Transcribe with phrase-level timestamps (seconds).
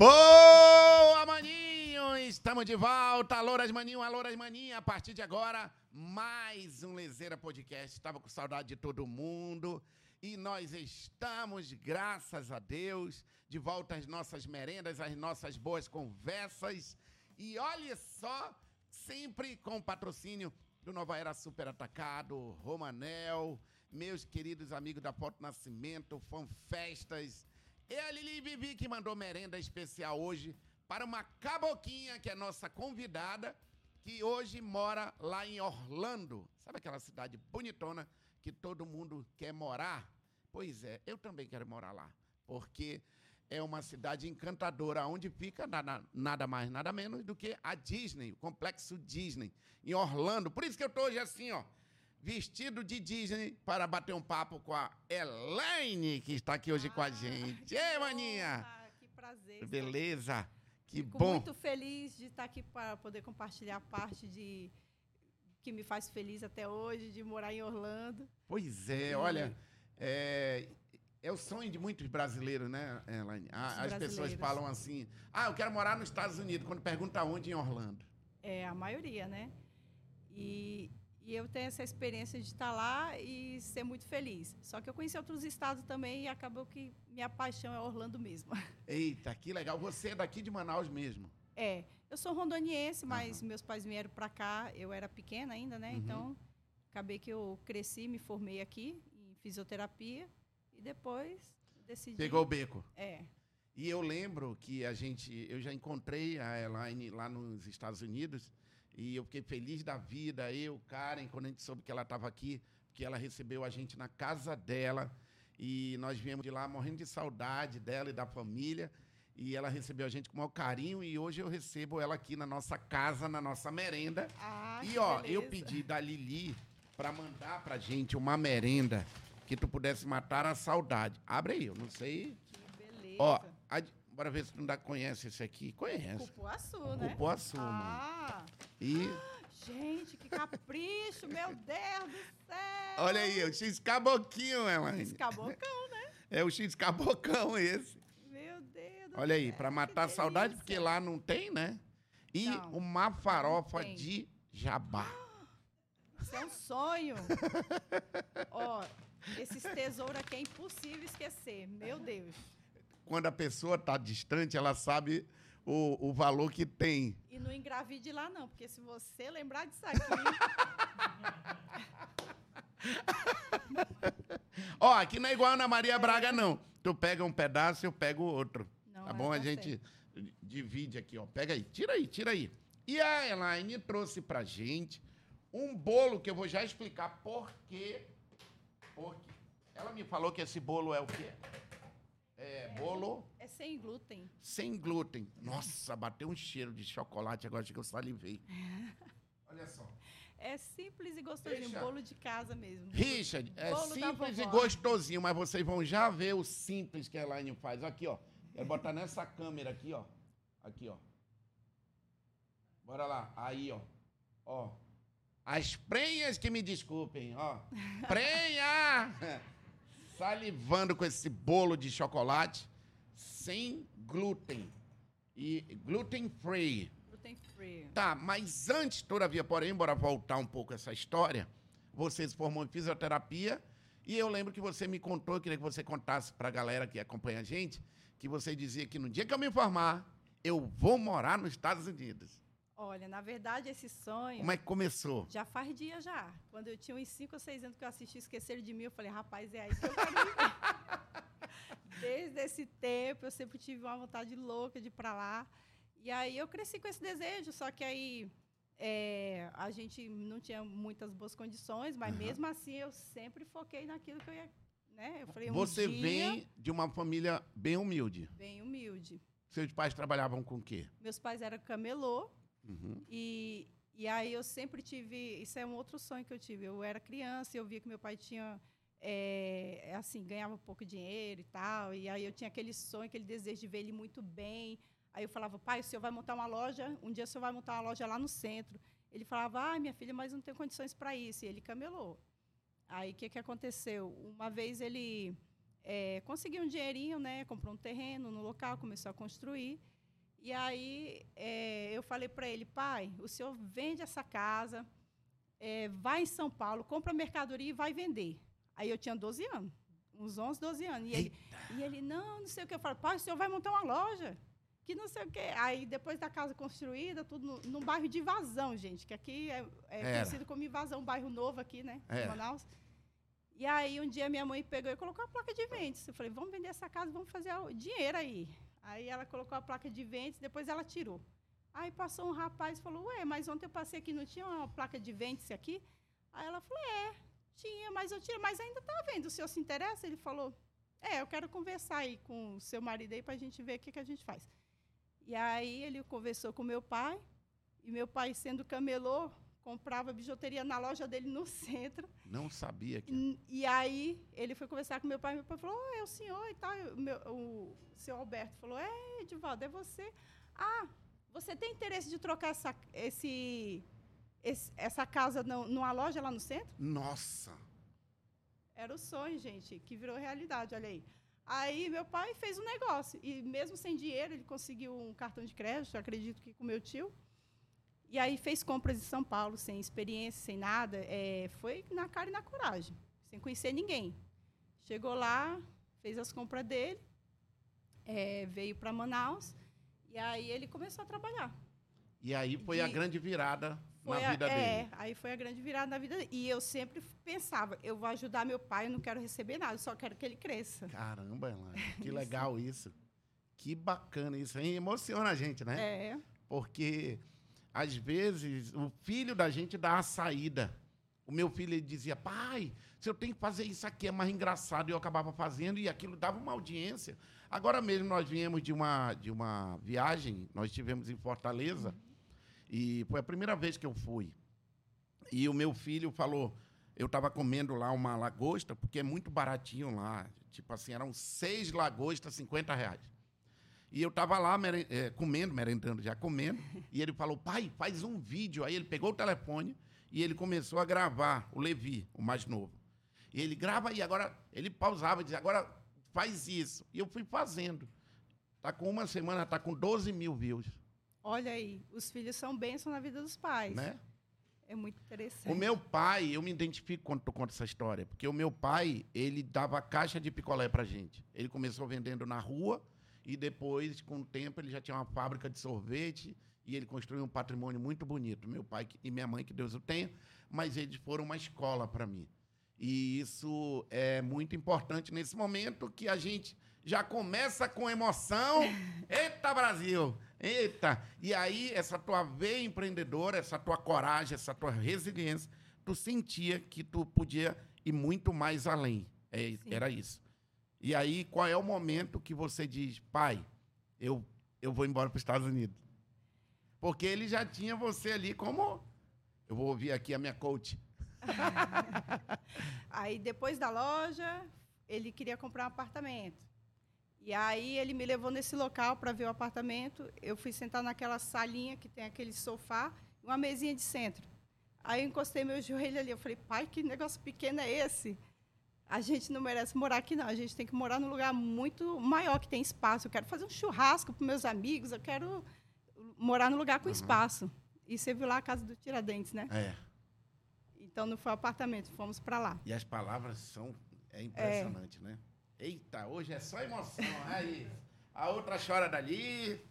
[0.00, 2.16] Boa, maninho!
[2.16, 3.38] Estamos de volta.
[3.42, 4.78] Louras Maninho, Louras Maninha.
[4.78, 7.98] A partir de agora, mais um Lezeira Podcast.
[7.98, 9.82] Estava com saudade de todo mundo.
[10.22, 16.96] E nós estamos, graças a Deus, de volta às nossas merendas, às nossas boas conversas.
[17.36, 18.58] E olha só,
[18.88, 20.50] sempre com o patrocínio
[20.82, 23.60] do Nova Era Super Atacado, Romanel,
[23.92, 27.49] meus queridos amigos da Foto Nascimento, Fanfestas.
[27.90, 30.54] E a Lili Vivi que mandou merenda especial hoje
[30.86, 33.56] para uma caboquinha, que é nossa convidada,
[34.00, 36.48] que hoje mora lá em Orlando.
[36.58, 38.08] Sabe aquela cidade bonitona
[38.42, 40.08] que todo mundo quer morar?
[40.52, 42.08] Pois é, eu também quero morar lá,
[42.46, 43.02] porque
[43.50, 48.30] é uma cidade encantadora, onde fica nada, nada mais, nada menos do que a Disney,
[48.30, 50.48] o complexo Disney, em Orlando.
[50.48, 51.64] Por isso que eu estou hoje assim, ó,
[52.22, 56.90] vestido de Disney, para bater um papo com a Elaine, que está aqui hoje ah,
[56.90, 57.74] com a gente.
[57.74, 58.66] Ei, maninha!
[58.98, 59.64] Que prazer.
[59.66, 60.46] Beleza?
[60.86, 61.32] Que Fico bom.
[61.34, 64.70] muito feliz de estar aqui para poder compartilhar a parte de
[65.62, 68.28] que me faz feliz até hoje, de morar em Orlando.
[68.48, 69.56] Pois é, olha,
[69.98, 70.68] é,
[71.22, 73.46] é o sonho de muitos brasileiros, né, Elaine?
[73.52, 77.50] A- As pessoas falam assim, ah, eu quero morar nos Estados Unidos, quando pergunta onde,
[77.50, 78.04] em Orlando.
[78.42, 79.50] É, a maioria, né?
[80.30, 80.90] E,
[81.24, 84.56] e eu tenho essa experiência de estar lá e ser muito feliz.
[84.60, 88.50] Só que eu conheci outros estados também e acabou que minha paixão é Orlando mesmo.
[88.86, 89.78] Eita, que legal.
[89.78, 91.30] Você é daqui de Manaus mesmo.
[91.56, 95.92] É, eu sou rondoniense, mas meus pais vieram para cá, eu era pequena ainda, né?
[95.92, 95.98] Uhum.
[95.98, 96.36] Então,
[96.90, 100.28] acabei que eu cresci, me formei aqui em fisioterapia
[100.76, 101.54] e depois
[101.86, 102.16] decidi...
[102.16, 102.84] Pegou o beco.
[102.96, 103.22] É,
[103.76, 108.50] E eu lembro que a gente, eu já encontrei a Elaine lá nos Estados Unidos
[109.02, 112.28] e eu fiquei feliz da vida, eu, Karen, quando a gente soube que ela estava
[112.28, 112.60] aqui,
[112.92, 115.10] que ela recebeu a gente na casa dela
[115.58, 118.90] e nós viemos de lá morrendo de saudade dela e da família
[119.34, 122.36] e ela recebeu a gente com o maior carinho e hoje eu recebo ela aqui
[122.36, 124.28] na nossa casa, na nossa merenda.
[124.38, 125.48] Ah, E ó, eu beleza.
[125.66, 126.54] pedi da Lili
[126.94, 129.06] para mandar pra gente uma merenda
[129.46, 131.18] que tu pudesse matar a saudade.
[131.26, 133.16] Abre aí, eu não sei Que beleza.
[133.18, 133.40] Ó,
[133.70, 133.82] a-
[134.12, 135.72] bora ver se tu ainda conhece esse aqui.
[135.72, 136.26] Conhece.
[136.26, 137.08] Cupuaçu, né?
[137.08, 138.46] Cupuaçu, mano.
[138.80, 139.10] E
[139.66, 142.56] gente, que capricho, meu Deus do céu.
[142.98, 145.02] olha aí, é o X Caboquinho, Elaine.
[145.02, 146.12] Esse cabocão, né?
[146.32, 148.00] É o X Cabocão esse.
[148.30, 151.76] Meu Deus do Olha aí, que matar a saudade, porque lá não tem, né?
[152.32, 155.06] E Não, uma farofa de jabá.
[156.22, 157.16] Isso é um sonho.
[158.52, 158.84] Ó,
[159.40, 161.66] esses tesouros aqui é impossível esquecer.
[161.66, 162.36] Meu Deus.
[163.04, 165.26] Quando a pessoa tá distante, ela sabe
[165.70, 167.16] o, o valor que tem.
[167.30, 170.00] E não engravide lá, não, porque se você lembrar disso aqui.
[174.80, 176.58] Ó, aqui não é igual a Ana Maria Braga, não.
[176.82, 178.68] Tu pega um pedaço, eu pego outro.
[178.92, 179.30] Não, Tá é, bom?
[179.30, 179.80] A gente
[180.42, 181.26] divide aqui, ó.
[181.26, 182.50] Pega aí, tira aí, tira aí.
[182.86, 185.00] E a Elaine trouxe pra gente
[185.52, 188.02] um bolo que eu vou já explicar por quê.
[188.94, 189.30] Por quê.
[189.74, 191.30] Ela me falou que esse bolo é o quê?
[192.42, 194.30] É bolo É sem glúten.
[194.40, 195.30] sem glúten.
[195.42, 198.40] Nossa, bateu um cheiro de chocolate agora que eu salivei.
[199.48, 199.86] Olha só.
[200.38, 201.78] É simples e gostosinho.
[201.78, 202.88] Bolo de casa mesmo.
[202.92, 207.22] Richard, é Bolo simples e gostosinho, mas vocês vão já ver o simples que a
[207.22, 207.84] Elaine faz.
[207.84, 208.16] Aqui, ó.
[208.54, 210.02] Quero botar nessa câmera aqui, ó.
[210.62, 210.96] Aqui, ó.
[212.84, 213.30] Bora lá.
[213.36, 213.80] Aí, ó.
[214.46, 214.70] Ó.
[215.44, 217.60] As prenhas que me desculpem, ó.
[218.08, 219.14] Prenha!
[220.20, 222.68] Salivando com esse bolo de chocolate
[223.16, 224.70] sem glúten.
[225.34, 226.92] E gluten free.
[227.08, 227.86] Gluten free.
[227.94, 231.48] Tá, mas antes, todavia, porém, bora voltar um pouco essa história.
[231.94, 233.64] Você se formou em fisioterapia
[234.06, 237.00] e eu lembro que você me contou, eu queria que você contasse pra galera que
[237.00, 237.80] acompanha a gente,
[238.18, 240.06] que você dizia que no dia que eu me formar,
[240.44, 242.42] eu vou morar nos Estados Unidos.
[242.82, 245.26] Olha, na verdade, esse sonho Como é que começou?
[245.28, 246.32] já faz dia já.
[246.50, 248.90] Quando eu tinha uns 5 ou 6 anos que eu assisti Esqueceram de Mim, eu
[248.90, 250.34] falei, rapaz, é aí que eu quero viver.
[252.00, 255.46] Desde esse tempo, eu sempre tive uma vontade louca de ir para lá.
[256.02, 258.32] E aí eu cresci com esse desejo, só que aí
[258.78, 262.24] é, a gente não tinha muitas boas condições, mas Aham.
[262.24, 264.48] mesmo assim eu sempre foquei naquilo que eu ia.
[264.92, 265.18] Né?
[265.20, 268.26] Eu falei, um Você dia, vem de uma família bem humilde.
[268.38, 269.20] bem humilde.
[269.50, 270.88] Seus pais trabalhavam com o quê?
[270.98, 272.30] Meus pais eram camelô,
[272.64, 273.02] Uhum.
[273.08, 275.16] E, e aí eu sempre tive.
[275.42, 276.64] Isso é um outro sonho que eu tive.
[276.66, 278.60] Eu era criança eu via que meu pai tinha.
[279.00, 281.94] é, assim, ganhava pouco dinheiro e tal.
[281.94, 284.78] E aí eu tinha aquele sonho, aquele desejo de ver ele muito bem.
[285.12, 287.52] Aí eu falava, pai, o senhor vai montar uma loja, um dia o senhor vai
[287.52, 288.78] montar uma loja lá no centro.
[289.12, 291.44] Ele falava, ah, minha filha, mas não tenho condições para isso.
[291.44, 292.20] E ele camelou.
[292.88, 294.08] Aí o que, que aconteceu?
[294.36, 295.36] Uma vez ele
[295.84, 297.44] é, conseguiu um dinheirinho, né?
[297.44, 299.80] Comprou um terreno no local, começou a construir.
[300.40, 304.86] E aí é, eu falei para ele, pai, o senhor vende essa casa,
[305.58, 308.40] é, vai em São Paulo, compra mercadoria e vai vender.
[308.74, 309.72] Aí eu tinha 12 anos,
[310.14, 311.08] uns 11, 12 anos.
[311.08, 311.32] E ele,
[311.76, 312.74] e ele, não, não sei o que.
[312.74, 314.36] Eu falei, pai, o senhor vai montar uma loja
[314.82, 315.52] que não sei o quê.
[315.56, 319.64] Aí, depois da casa construída, tudo no, num bairro de Invasão, gente, que aqui é,
[319.88, 322.66] é conhecido como Invasão, um bairro novo aqui, né, em Manaus.
[323.54, 326.08] E aí, um dia, minha mãe pegou e colocou a placa de vendas.
[326.08, 328.48] Eu falei, vamos vender essa casa, vamos fazer dinheiro aí.
[328.82, 331.20] Aí, ela colocou a placa de vendas, depois ela tirou.
[331.72, 334.68] Aí, passou um rapaz e falou, ué, mas ontem eu passei aqui, não tinha uma
[334.68, 335.82] placa de vendas aqui?
[336.32, 337.14] Aí, ela falou, é,
[337.56, 340.06] tinha, mas eu tirei, mas ainda está vendo, o senhor se interessa?
[340.06, 340.54] Ele falou,
[341.00, 343.80] é, eu quero conversar aí com o seu marido aí para a gente ver o
[343.80, 344.42] que, que a gente faz.
[345.26, 347.18] E aí ele conversou com meu pai,
[347.84, 349.30] e meu pai, sendo camelô,
[349.70, 352.08] comprava bijuteria na loja dele no centro.
[352.24, 353.38] Não sabia que.
[353.48, 354.02] E, aí
[354.34, 356.72] ele foi conversar com meu pai, meu pai falou: oh, é o senhor e tal.
[356.94, 360.06] O, meu, o seu Alberto falou: é, Edivaldo, é você.
[360.54, 360.86] Ah,
[361.32, 363.84] você tem interesse de trocar essa, esse,
[364.42, 366.74] esse essa casa no, numa loja lá no centro?
[366.78, 367.52] Nossa!
[368.74, 371.04] Era o sonho, gente, que virou realidade, olha aí.
[371.58, 373.20] Aí meu pai fez um negócio.
[373.22, 377.12] E mesmo sem dinheiro, ele conseguiu um cartão de crédito, acredito que com meu tio.
[378.10, 380.96] E aí fez compras em São Paulo, sem experiência, sem nada.
[380.98, 382.96] É, foi na cara e na coragem,
[383.28, 384.14] sem conhecer ninguém.
[384.82, 385.60] Chegou lá,
[386.02, 386.98] fez as compras dele,
[388.04, 389.54] é, veio para Manaus,
[390.08, 391.54] e aí ele começou a trabalhar.
[392.20, 394.60] E aí foi de, a grande virada foi na vida a, dele.
[394.60, 396.28] É, aí foi a grande virada na vida dele.
[396.32, 399.94] E eu sempre pensava, eu vou ajudar meu pai, eu não quero receber nada, só
[399.94, 400.88] quero que ele cresça.
[400.88, 402.92] Caramba, Elaine, que legal isso.
[403.56, 404.74] Que bacana isso, hein?
[404.74, 405.80] Emociona a gente, né?
[405.80, 406.18] É.
[406.48, 407.20] Porque,
[407.72, 410.76] às vezes, o filho da gente dá a saída.
[411.26, 414.28] O meu filho ele dizia, pai, se eu tenho que fazer isso aqui é mais
[414.28, 414.88] engraçado.
[414.88, 417.16] E eu acabava fazendo e aquilo dava uma audiência.
[417.48, 421.90] Agora mesmo nós viemos de uma, de uma viagem, nós estivemos em Fortaleza.
[421.90, 422.10] Uhum.
[422.68, 424.32] E foi a primeira vez que eu fui.
[425.32, 426.56] E o meu filho falou,
[426.96, 430.28] eu estava comendo lá uma lagosta, porque é muito baratinho lá.
[430.50, 433.00] Tipo assim, eram seis lagostas, 50 reais.
[433.92, 436.60] E eu estava lá meren é, comendo, merendando, já comendo.
[436.92, 438.64] E ele falou, pai, faz um vídeo.
[438.64, 439.76] Aí ele pegou o telefone
[440.12, 442.72] e ele começou a gravar, o Levi, o mais novo.
[443.32, 445.68] E ele grava aí, agora ele pausava e dizia, agora
[446.12, 446.84] faz isso.
[446.92, 447.88] E eu fui fazendo.
[448.62, 450.66] Tá com uma semana, tá com 12 mil views.
[451.22, 453.74] Olha aí, os filhos são bênçãos na vida dos pais.
[453.74, 453.98] Né?
[454.66, 455.52] É muito interessante.
[455.52, 459.04] O meu pai, eu me identifico quando tu conta essa história, porque o meu pai,
[459.12, 461.24] ele dava caixa de picolé pra gente.
[461.34, 462.80] Ele começou vendendo na rua
[463.30, 466.36] e depois, com o tempo, ele já tinha uma fábrica de sorvete
[466.66, 468.48] e ele construiu um patrimônio muito bonito.
[468.48, 470.10] Meu pai e minha mãe, que Deus o tenha,
[470.50, 472.26] mas eles foram uma escola para mim.
[472.76, 478.62] E isso é muito importante nesse momento que a gente já começa com emoção.
[479.08, 480.18] Eita, Brasil!
[480.40, 481.00] Eita!
[481.22, 485.48] E aí, essa tua veia empreendedora, essa tua coragem, essa tua resiliência,
[485.84, 489.06] tu sentia que tu podia ir muito mais além.
[489.30, 490.20] É, era isso.
[490.80, 493.44] E aí, qual é o momento que você diz, pai,
[494.00, 494.24] eu,
[494.62, 495.76] eu vou embora para os Estados Unidos?
[496.80, 498.82] Porque ele já tinha você ali como.
[499.46, 500.78] Eu vou ouvir aqui a minha coach.
[502.88, 504.42] aí, depois da loja,
[504.88, 506.42] ele queria comprar um apartamento.
[507.20, 510.10] E aí ele me levou nesse local para ver o apartamento.
[510.22, 514.26] Eu fui sentar naquela salinha que tem aquele sofá, uma mesinha de centro.
[514.82, 516.10] Aí eu encostei meu joelho ali.
[516.10, 518.16] Eu falei, pai, que negócio pequeno é esse?
[518.90, 520.26] A gente não merece morar aqui, não.
[520.26, 523.06] A gente tem que morar num lugar muito maior, que tem espaço.
[523.06, 524.90] Eu quero fazer um churrasco para meus amigos.
[524.90, 525.44] Eu quero
[526.18, 526.92] morar num lugar com uhum.
[526.92, 527.48] espaço.
[527.86, 529.48] E você viu lá a casa do Tiradentes, né?
[529.52, 529.74] É.
[530.80, 532.60] Então não foi apartamento, fomos para lá.
[532.66, 533.72] E as palavras são
[534.12, 535.02] é impressionante, é.
[535.02, 535.18] né?
[535.56, 537.04] Eita, hoje é só emoção.
[537.26, 537.70] Aí,
[538.12, 539.64] a outra chora dali.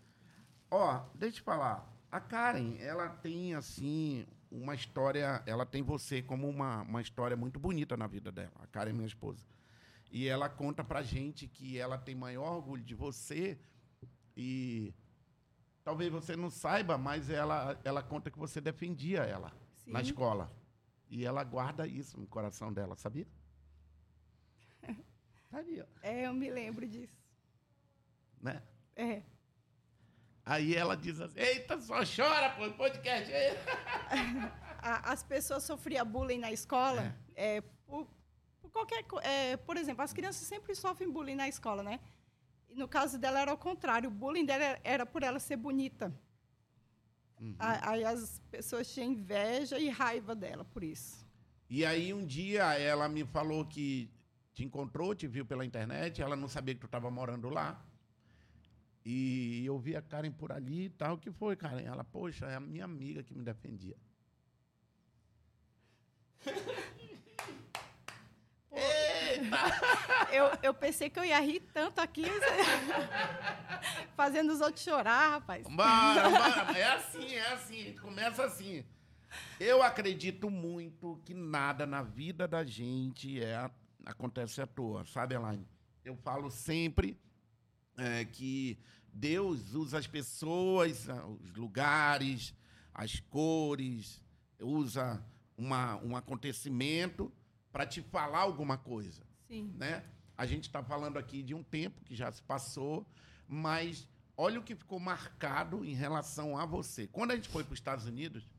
[0.71, 1.91] Ó, deixa eu te falar.
[2.09, 5.43] A Karen, ela tem, assim, uma história.
[5.45, 8.53] Ela tem você como uma, uma história muito bonita na vida dela.
[8.55, 9.45] A Karen é minha esposa.
[10.11, 13.59] E ela conta pra gente que ela tem maior orgulho de você.
[14.35, 14.93] E
[15.83, 19.91] talvez você não saiba, mas ela, ela conta que você defendia ela Sim.
[19.91, 20.51] na escola.
[21.09, 23.27] E ela guarda isso no coração dela, sabia?
[25.51, 25.85] Ali, ó.
[26.01, 27.17] É, eu me lembro disso.
[28.41, 28.61] Né?
[28.95, 29.23] É.
[30.49, 33.31] Aí ela diz assim: Eita, só chora, pô, podcast.
[34.81, 37.15] As pessoas sofriam bullying na escola.
[37.35, 37.57] É.
[37.57, 38.07] é por,
[38.59, 41.99] por, qualquer é, Por exemplo, as crianças sempre sofrem bullying na escola, né?
[42.67, 44.09] E no caso dela era o contrário.
[44.09, 46.11] O bullying dela era por ela ser bonita.
[47.39, 47.55] Uhum.
[47.59, 51.27] Aí as pessoas tinham inveja e raiva dela por isso.
[51.69, 54.09] E aí um dia ela me falou que
[54.51, 57.85] te encontrou, te viu pela internet, ela não sabia que tu estava morando lá.
[59.05, 61.15] E eu vi a Karen por ali e tal.
[61.15, 61.83] O que foi, Karen?
[61.83, 63.95] Ela, poxa, é a minha amiga que me defendia.
[70.31, 72.25] Eu, eu pensei que eu ia rir tanto aqui,
[74.15, 75.65] fazendo os outros chorar, rapaz.
[75.67, 76.77] Bora, bora.
[76.77, 77.95] É assim, é assim.
[78.01, 78.85] Começa assim.
[79.59, 83.69] Eu acredito muito que nada na vida da gente é,
[84.05, 85.67] acontece à toa, sabe, Elaine?
[86.03, 87.19] Eu falo sempre
[87.99, 88.77] é, que
[89.13, 91.07] Deus usa as pessoas,
[91.41, 92.53] os lugares,
[92.93, 94.21] as cores,
[94.59, 95.23] usa
[95.57, 97.31] uma, um acontecimento
[97.71, 99.23] para te falar alguma coisa.
[99.47, 99.73] Sim.
[99.77, 100.03] Né?
[100.37, 103.05] A gente está falando aqui de um tempo que já se passou,
[103.47, 107.07] mas olha o que ficou marcado em relação a você.
[107.07, 108.49] Quando a gente foi para os Estados Unidos,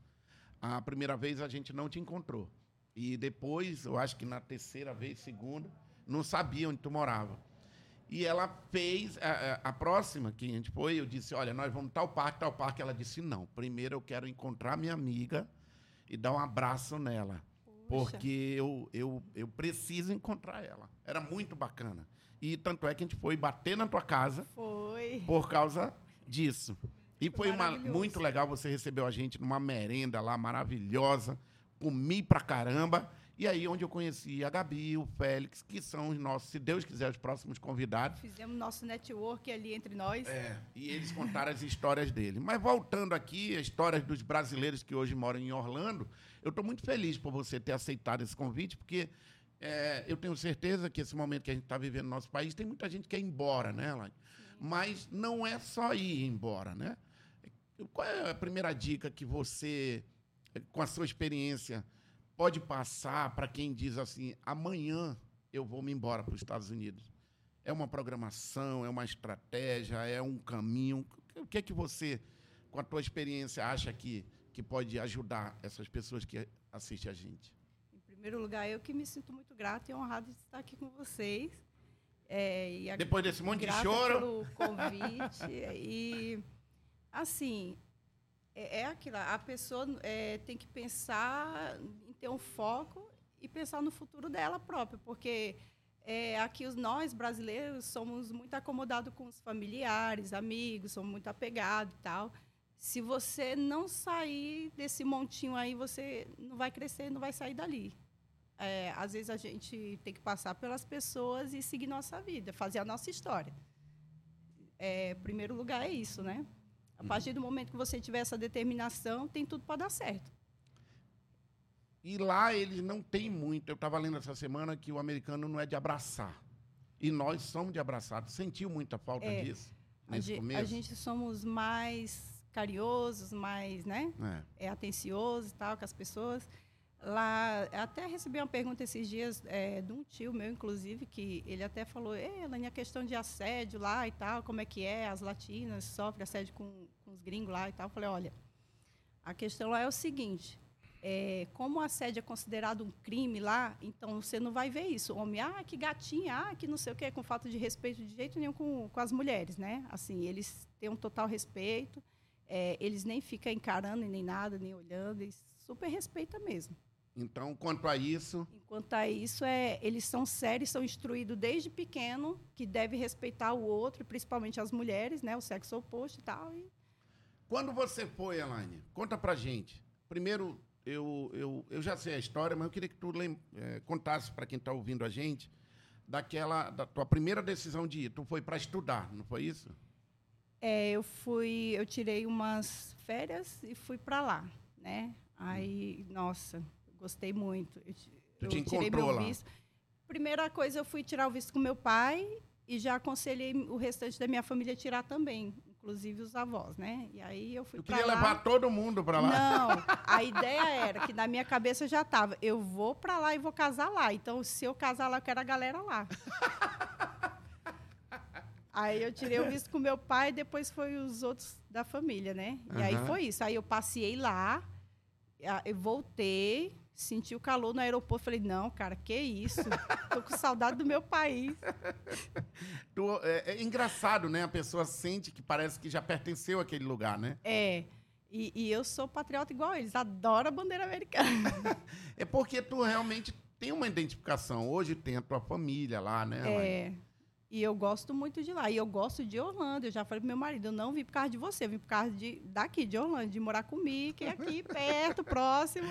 [0.61, 2.49] a primeira vez a gente não te encontrou.
[2.95, 5.71] E depois, eu acho que na terceira vez, segunda,
[6.05, 7.39] não sabia onde tu morava.
[8.11, 11.93] E ela fez a, a, próxima que a gente foi, eu disse, olha, nós vamos
[11.93, 12.81] tal parque, tal parque.
[12.81, 15.47] Ela disse, não, primeiro eu quero encontrar minha amiga
[16.09, 17.41] e dar um abraço nela.
[17.87, 20.89] Porque eu, eu, eu preciso encontrar ela.
[21.05, 22.05] Era muito bacana.
[22.41, 24.43] E tanto é que a gente foi bater na tua casa.
[24.53, 25.23] Foi.
[25.25, 25.93] Por causa
[26.27, 26.77] disso.
[27.19, 31.39] E foi uma, muito legal, você recebeu a gente numa merenda lá maravilhosa.
[31.79, 33.09] Comi pra caramba.
[33.41, 36.85] E aí, onde eu conheci a Gabi, o Félix, que são os nossos, se Deus
[36.85, 38.19] quiser, os próximos convidados.
[38.19, 40.27] Fizemos nosso network ali entre nós.
[40.27, 42.39] É, e eles contaram as histórias dele.
[42.39, 46.07] Mas voltando aqui, as histórias dos brasileiros que hoje moram em Orlando,
[46.43, 49.09] eu estou muito feliz por você ter aceitado esse convite, porque
[49.59, 52.53] é, eu tenho certeza que esse momento que a gente está vivendo no nosso país,
[52.53, 54.13] tem muita gente que quer ir embora, né, Elaine?
[54.59, 56.95] Mas não é só ir embora, né?
[57.91, 60.03] Qual é a primeira dica que você,
[60.71, 61.83] com a sua experiência,
[62.35, 65.17] pode passar para quem diz assim: amanhã
[65.51, 67.13] eu vou me embora para os Estados Unidos?
[67.63, 71.05] É uma programação, é uma estratégia, é um caminho?
[71.35, 72.19] O que é que você,
[72.71, 77.53] com a tua experiência, acha que, que pode ajudar essas pessoas que assistem a gente?
[77.93, 80.89] Em primeiro lugar, eu que me sinto muito grata e honrada de estar aqui com
[80.89, 81.51] vocês.
[82.27, 84.19] É, Depois desse monte de choro.
[84.19, 85.51] pelo convite.
[85.75, 86.41] e,
[87.11, 87.77] assim,
[88.55, 89.17] é, é aquilo.
[89.17, 91.77] A pessoa é, tem que pensar
[92.21, 93.11] ter um foco
[93.41, 95.57] e pensar no futuro dela própria, porque
[96.03, 101.93] é, aqui os nós brasileiros somos muito acomodados com os familiares, amigos, somos muito apegados
[101.95, 102.31] e tal.
[102.77, 107.97] Se você não sair desse montinho aí, você não vai crescer, não vai sair dali.
[108.57, 112.77] É, às vezes a gente tem que passar pelas pessoas e seguir nossa vida, fazer
[112.77, 113.53] a nossa história.
[114.77, 116.45] É, primeiro lugar é isso, né?
[116.97, 120.31] A partir do momento que você tiver essa determinação, tem tudo para dar certo.
[122.03, 123.69] E lá eles não têm muito.
[123.69, 126.41] Eu estava lendo essa semana que o americano não é de abraçar.
[126.99, 128.27] E nós somos de abraçar.
[128.29, 129.71] Sentiu muita falta é, disso
[130.11, 130.61] nesse a começo?
[130.61, 134.13] A gente somos mais carinhosos, mais, né?
[134.57, 134.65] É.
[134.65, 136.47] é atenciosos e tal com as pessoas.
[137.03, 141.63] Lá, até recebi uma pergunta esses dias é, de um tio meu, inclusive, que ele
[141.63, 145.19] até falou, Elaine, a questão de assédio lá e tal, como é que é, as
[145.19, 147.87] latinas sofrem assédio com, com os gringos lá e tal.
[147.87, 148.33] Eu falei, olha,
[149.25, 150.59] a questão lá é o seguinte,
[151.01, 155.13] é, como o assédio é considerado um crime lá, então você não vai ver isso.
[155.13, 157.97] O homem, ah, que gatinha, ah, que não sei o quê, com falta de respeito
[157.97, 159.85] de jeito nenhum com, com as mulheres, né?
[159.89, 162.01] Assim, eles têm um total respeito,
[162.47, 166.75] é, eles nem ficam encarando nem nada, nem olhando, eles super respeitam mesmo.
[167.15, 168.47] Então, quanto a isso.
[168.53, 173.63] Enquanto a isso, é, eles são sérios, são instruídos desde pequeno que deve respeitar o
[173.63, 175.35] outro, principalmente as mulheres, né?
[175.35, 176.55] O sexo oposto e tal.
[176.55, 176.71] E...
[177.49, 179.83] Quando você foi, Elaine, conta pra gente.
[180.07, 183.11] Primeiro, eu, eu, eu já sei a história, mas eu queria que tu
[183.55, 185.51] é, contasse para quem está ouvindo a gente
[186.07, 188.09] daquela da tua primeira decisão de ir.
[188.09, 189.69] Tu foi para estudar, não foi isso?
[190.59, 195.15] É, eu fui, eu tirei umas férias e fui para lá, né?
[195.37, 196.63] Aí, nossa,
[196.99, 197.81] gostei muito.
[197.85, 197.93] Eu,
[198.49, 199.23] tu eu te meu lá.
[199.23, 199.49] visto.
[200.07, 202.27] Primeira coisa, eu fui tirar o visto com meu pai
[202.67, 207.09] e já aconselhei o restante da minha família a tirar também inclusive os avós, né?
[207.11, 208.13] E aí eu fui Eu queria lá.
[208.13, 209.29] levar todo mundo para lá.
[209.29, 213.39] Não, a ideia era que na minha cabeça já estava, eu vou para lá e
[213.39, 214.13] vou casar lá.
[214.13, 216.07] Então, se eu casar lá, eu quero a galera lá.
[218.71, 222.59] aí eu tirei o visto com meu pai depois foi os outros da família, né?
[222.69, 222.83] E uhum.
[222.83, 223.43] aí foi isso.
[223.43, 224.63] Aí eu passei lá,
[225.65, 228.25] eu voltei, Senti o calor no aeroporto.
[228.25, 229.63] Falei, não, cara, que isso?
[230.11, 231.55] Tô com saudade do meu país.
[233.23, 234.43] É, é, engraçado, né?
[234.43, 237.35] A pessoa sente que parece que já pertenceu àquele lugar, né?
[237.43, 237.85] É.
[238.29, 239.95] E, e eu sou patriota igual eles.
[239.95, 241.49] Adoro a bandeira americana.
[242.15, 244.69] é porque tu realmente tem uma identificação.
[244.69, 246.43] Hoje tem a tua família lá, né?
[246.47, 246.93] É.
[247.51, 248.71] E eu gosto muito de lá.
[248.71, 249.85] E eu gosto de Orlando.
[249.85, 251.77] Eu já falei pro meu marido, eu não vim por causa de você, eu vim
[251.79, 255.89] por causa de, daqui, de Orlando, de morar com o Mickey, aqui perto, próximo.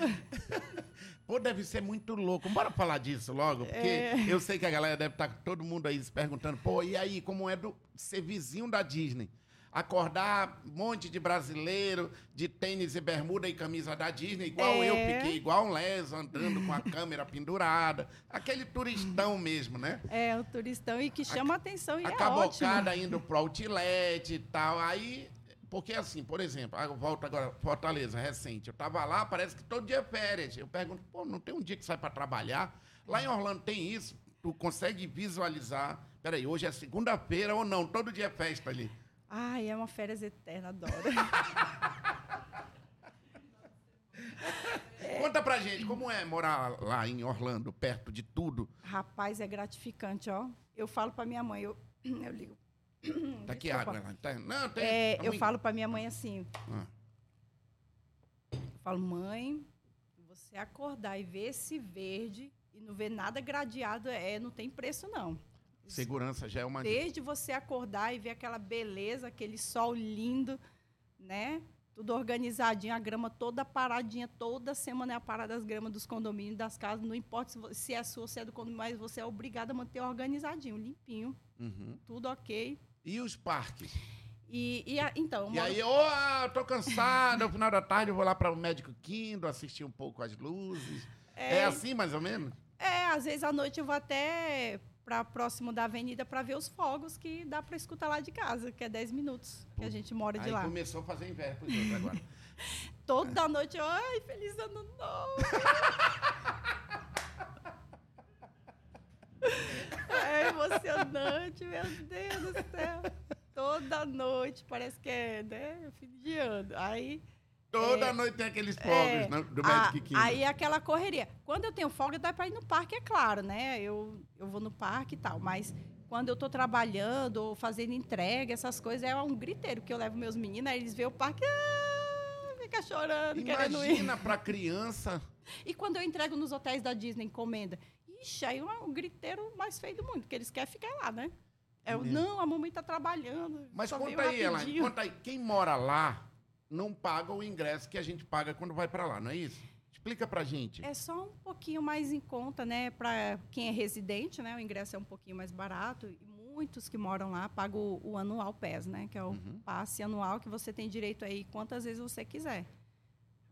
[1.27, 2.49] Pô, deve ser muito louco.
[2.49, 4.25] Bora falar disso logo, porque É.
[4.27, 7.21] eu sei que a galera deve estar todo mundo aí se perguntando, pô, e aí,
[7.21, 9.29] como é do ser vizinho da Disney?
[9.71, 14.89] Acordar um monte de brasileiro de tênis e bermuda e camisa da Disney, igual É.
[14.89, 18.09] eu, fiquei igual um leso, andando com a câmera pendurada.
[18.29, 20.01] Aquele turistão mesmo, né?
[20.09, 23.05] É, o turistão e que chama a atenção e a é cabocada ótimo.
[23.05, 24.77] indo pro outlet e tal.
[24.77, 25.29] Aí,
[25.69, 28.67] porque assim, por exemplo, a volta agora, Fortaleza, recente.
[28.67, 30.57] Eu tava lá, parece que todo dia é férias.
[30.57, 32.77] Eu pergunto, pô, não tem um dia que sai para trabalhar?
[33.07, 34.19] Lá em Orlando tem isso?
[34.41, 35.97] Tu consegue visualizar?
[36.21, 37.87] Peraí, hoje é segunda-feira ou não?
[37.87, 38.91] Todo dia é festa ali.
[39.33, 40.91] Ai, é uma férias eterna, adoro.
[45.21, 48.67] Conta pra gente, como é morar lá em Orlando, perto de tudo?
[48.83, 50.49] Rapaz, é gratificante, ó.
[50.75, 52.57] Eu falo pra minha mãe, eu, eu ligo.
[53.47, 54.13] Tá aqui água lá.
[54.21, 54.83] Tá, não, tem.
[54.83, 56.85] É, tá eu muito- falo pra minha mãe assim, Ah,
[58.51, 59.65] eu falo, mãe,
[60.27, 65.07] você acordar e ver esse verde e não ver nada gradeado, é, não tem preço,
[65.07, 65.39] não.
[65.87, 66.83] Segurança já é uma.
[66.83, 70.59] Desde você acordar e ver aquela beleza, aquele sol lindo,
[71.19, 71.61] né?
[71.93, 76.55] Tudo organizadinho, a grama toda paradinha, toda semana é a parada das gramas dos condomínios,
[76.57, 79.71] das casas, não importa se é sua, se é do condomínio, mas você é obrigado
[79.71, 81.97] a manter organizadinho, limpinho, Uhum.
[82.07, 82.79] tudo ok.
[83.03, 83.93] E os parques?
[84.49, 88.09] E, e a- então, eu E moro- aí, ô, tô cansado, no final da tarde
[88.11, 91.05] eu vou lá para o Médico Kindle, assistir um pouco as luzes.
[91.35, 92.53] É, assim, mais ou menos?
[92.79, 94.79] é, às vezes à noite eu vou até
[95.11, 98.71] para próximo da avenida para ver os fogos que dá para escutar lá de casa,
[98.71, 100.63] que é 10 minutos que a gente mora de Aí lá.
[100.63, 102.21] começou a fazer inveja pros outros agora.
[103.05, 105.41] Toda noite, ai, feliz ano novo.
[110.31, 113.01] é emocionante, meu Deus do céu.
[113.53, 116.73] Toda noite, parece que é, né, fim de ano.
[116.77, 117.21] Aí,
[117.71, 118.13] Toda É.
[118.13, 120.21] noite tem aqueles fogos É, né, do a- Magic Kindle.
[120.23, 121.27] aí é aquela correria.
[121.45, 123.79] Quando eu tenho folga, dá para ir no parque, é claro, né?
[123.81, 125.73] Eu, eu vou no parque e tal, mas
[126.09, 130.17] quando eu tô trabalhando ou fazendo entrega, essas coisas, é um griteiro que eu levo
[130.17, 133.39] meus meninos, aí eles veem o parque, ah, fica chorando.
[133.39, 135.21] Imagina pra criança.
[135.65, 137.77] E quando eu entrego nos hotéis da Disney encomenda,
[138.21, 141.31] ixi, aí é um griteiro mais feio do mundo, porque eles querem ficar lá, né?
[141.83, 143.67] É não, a mamãe tá trabalhando.
[143.73, 145.11] Mas conta aí, Elaine, rapidinho." conta aí.
[145.23, 146.29] Quem mora lá
[146.71, 149.61] não paga o ingresso que a gente paga quando vai pra lá, não é isso?
[149.91, 150.83] Explica pra gente.
[150.83, 152.89] É só um pouquinho mais em conta, né?
[152.89, 154.55] Para quem é residente, né?
[154.55, 156.07] O ingresso é um pouquinho mais barato.
[156.07, 159.07] E muitos que moram lá pagam o, o anual PES, né?
[159.11, 159.59] Que é o Uhum.
[159.63, 162.65] passe anual que você tem direito aí quantas vezes você quiser.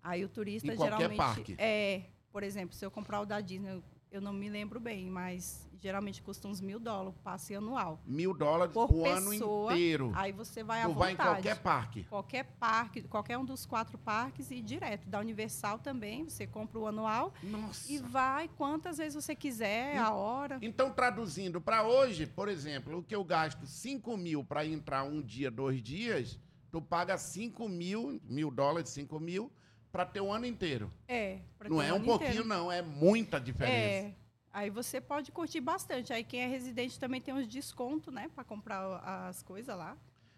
[0.01, 1.17] Aí o turista Em geralmente.
[1.17, 1.55] parque.
[1.59, 5.68] É, por exemplo, se eu comprar o da Disney, eu não me lembro bem, mas
[5.81, 7.99] geralmente custa uns mil dólares o passe anual.
[8.05, 10.11] Mil dólares Por o ano pessoa, inteiro.
[10.15, 11.29] Aí você vai à Tu vai vontade.
[11.29, 12.03] em qualquer parque.
[12.03, 15.07] Qualquer parque, qualquer um dos quatro parques e direto.
[15.07, 17.91] Da Universal também, você compra o anual Nossa.
[17.91, 20.59] e vai quantas vezes você quiser, a hora.
[20.61, 25.21] Então, traduzindo para hoje, por exemplo, o que eu gasto 5 mil para entrar um
[25.21, 26.37] dia, dois dias,
[26.71, 29.51] tu paga 5 mil, mil dólares, 5 mil,
[29.91, 30.91] para ter o ano inteiro.
[31.07, 31.39] É.
[31.67, 32.47] não é um ano pouquinho, inteiro.
[32.47, 34.07] não, é muita diferença.
[34.07, 34.13] É.
[34.51, 36.11] Aí você pode curtir bastante.
[36.11, 38.29] Aí quem é residente também tem uns descontos, né?
[38.33, 38.81] Para comprar
[39.27, 39.95] as coisas lá.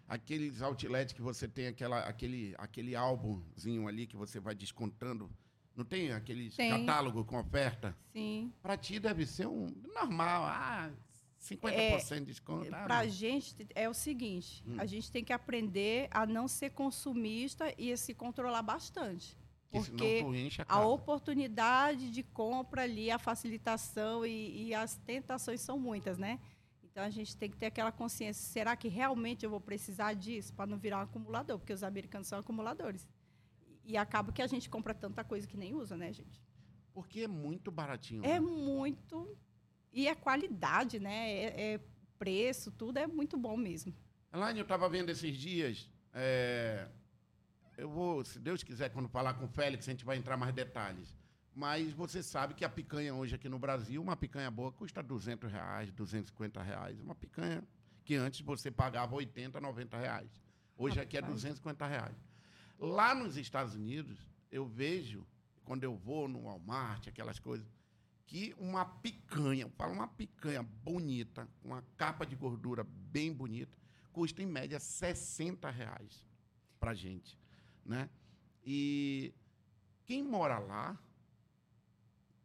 [0.08, 5.30] Aqueles outlets que você tem aquela, aquele, aquele álbumzinho ali que você vai descontando.
[5.74, 6.70] Não tem aqueles Tem.
[6.70, 7.96] catálogo com oferta?
[8.12, 8.52] Sim.
[8.62, 10.44] Para ti deve ser um normal.
[10.44, 10.90] Ah,
[11.40, 12.66] 50% de desconto.
[12.74, 14.76] Ah, Para a mas- gente é o seguinte: Hum.
[14.78, 19.34] a gente tem que aprender a não ser consumista e a se controlar bastante.
[19.72, 25.60] Que Porque enche a a oportunidade de compra ali, a facilitação e, e as tentações
[25.60, 26.38] são muitas, né?
[26.82, 30.52] Então a gente tem que ter aquela consciência: será que realmente eu vou precisar disso
[30.52, 31.58] para não virar um acumulador?
[31.58, 33.08] Porque os americanos são acumuladores.
[33.66, 36.42] E, e acaba que a gente compra tanta coisa que nem usa, né, gente?
[36.92, 38.22] Porque é muito baratinho.
[38.22, 38.40] É né?
[38.40, 39.34] muito.
[39.90, 41.30] E é qualidade, né?
[41.30, 41.80] É, é
[42.18, 43.94] preço, tudo é muito bom mesmo.
[44.32, 45.90] Elaine, eu estava vendo esses dias.
[46.12, 46.88] é,
[47.76, 50.54] eu vou, se Deus quiser, quando falar com o Félix, a gente vai entrar mais
[50.54, 51.14] detalhes.
[51.54, 55.50] Mas você sabe que a picanha hoje aqui no Brasil, uma picanha boa, custa 200
[55.50, 56.98] reais, 250 reais.
[57.00, 57.62] Uma picanha
[58.04, 60.30] que antes você pagava 80, 90 reais.
[60.76, 61.42] Hoje aqui é Rapaz.
[61.42, 62.16] 250 reais.
[62.78, 64.18] Lá nos Estados Unidos,
[64.50, 65.26] eu vejo,
[65.64, 67.66] quando eu vou no Walmart, aquelas coisas,
[68.26, 73.76] que uma picanha, eu falo uma picanha bonita, com uma capa de gordura bem bonita,
[74.10, 76.26] custa em média 60 reais
[76.80, 77.38] pra gente,
[77.84, 78.08] né?
[78.64, 79.32] E
[80.04, 80.98] quem mora lá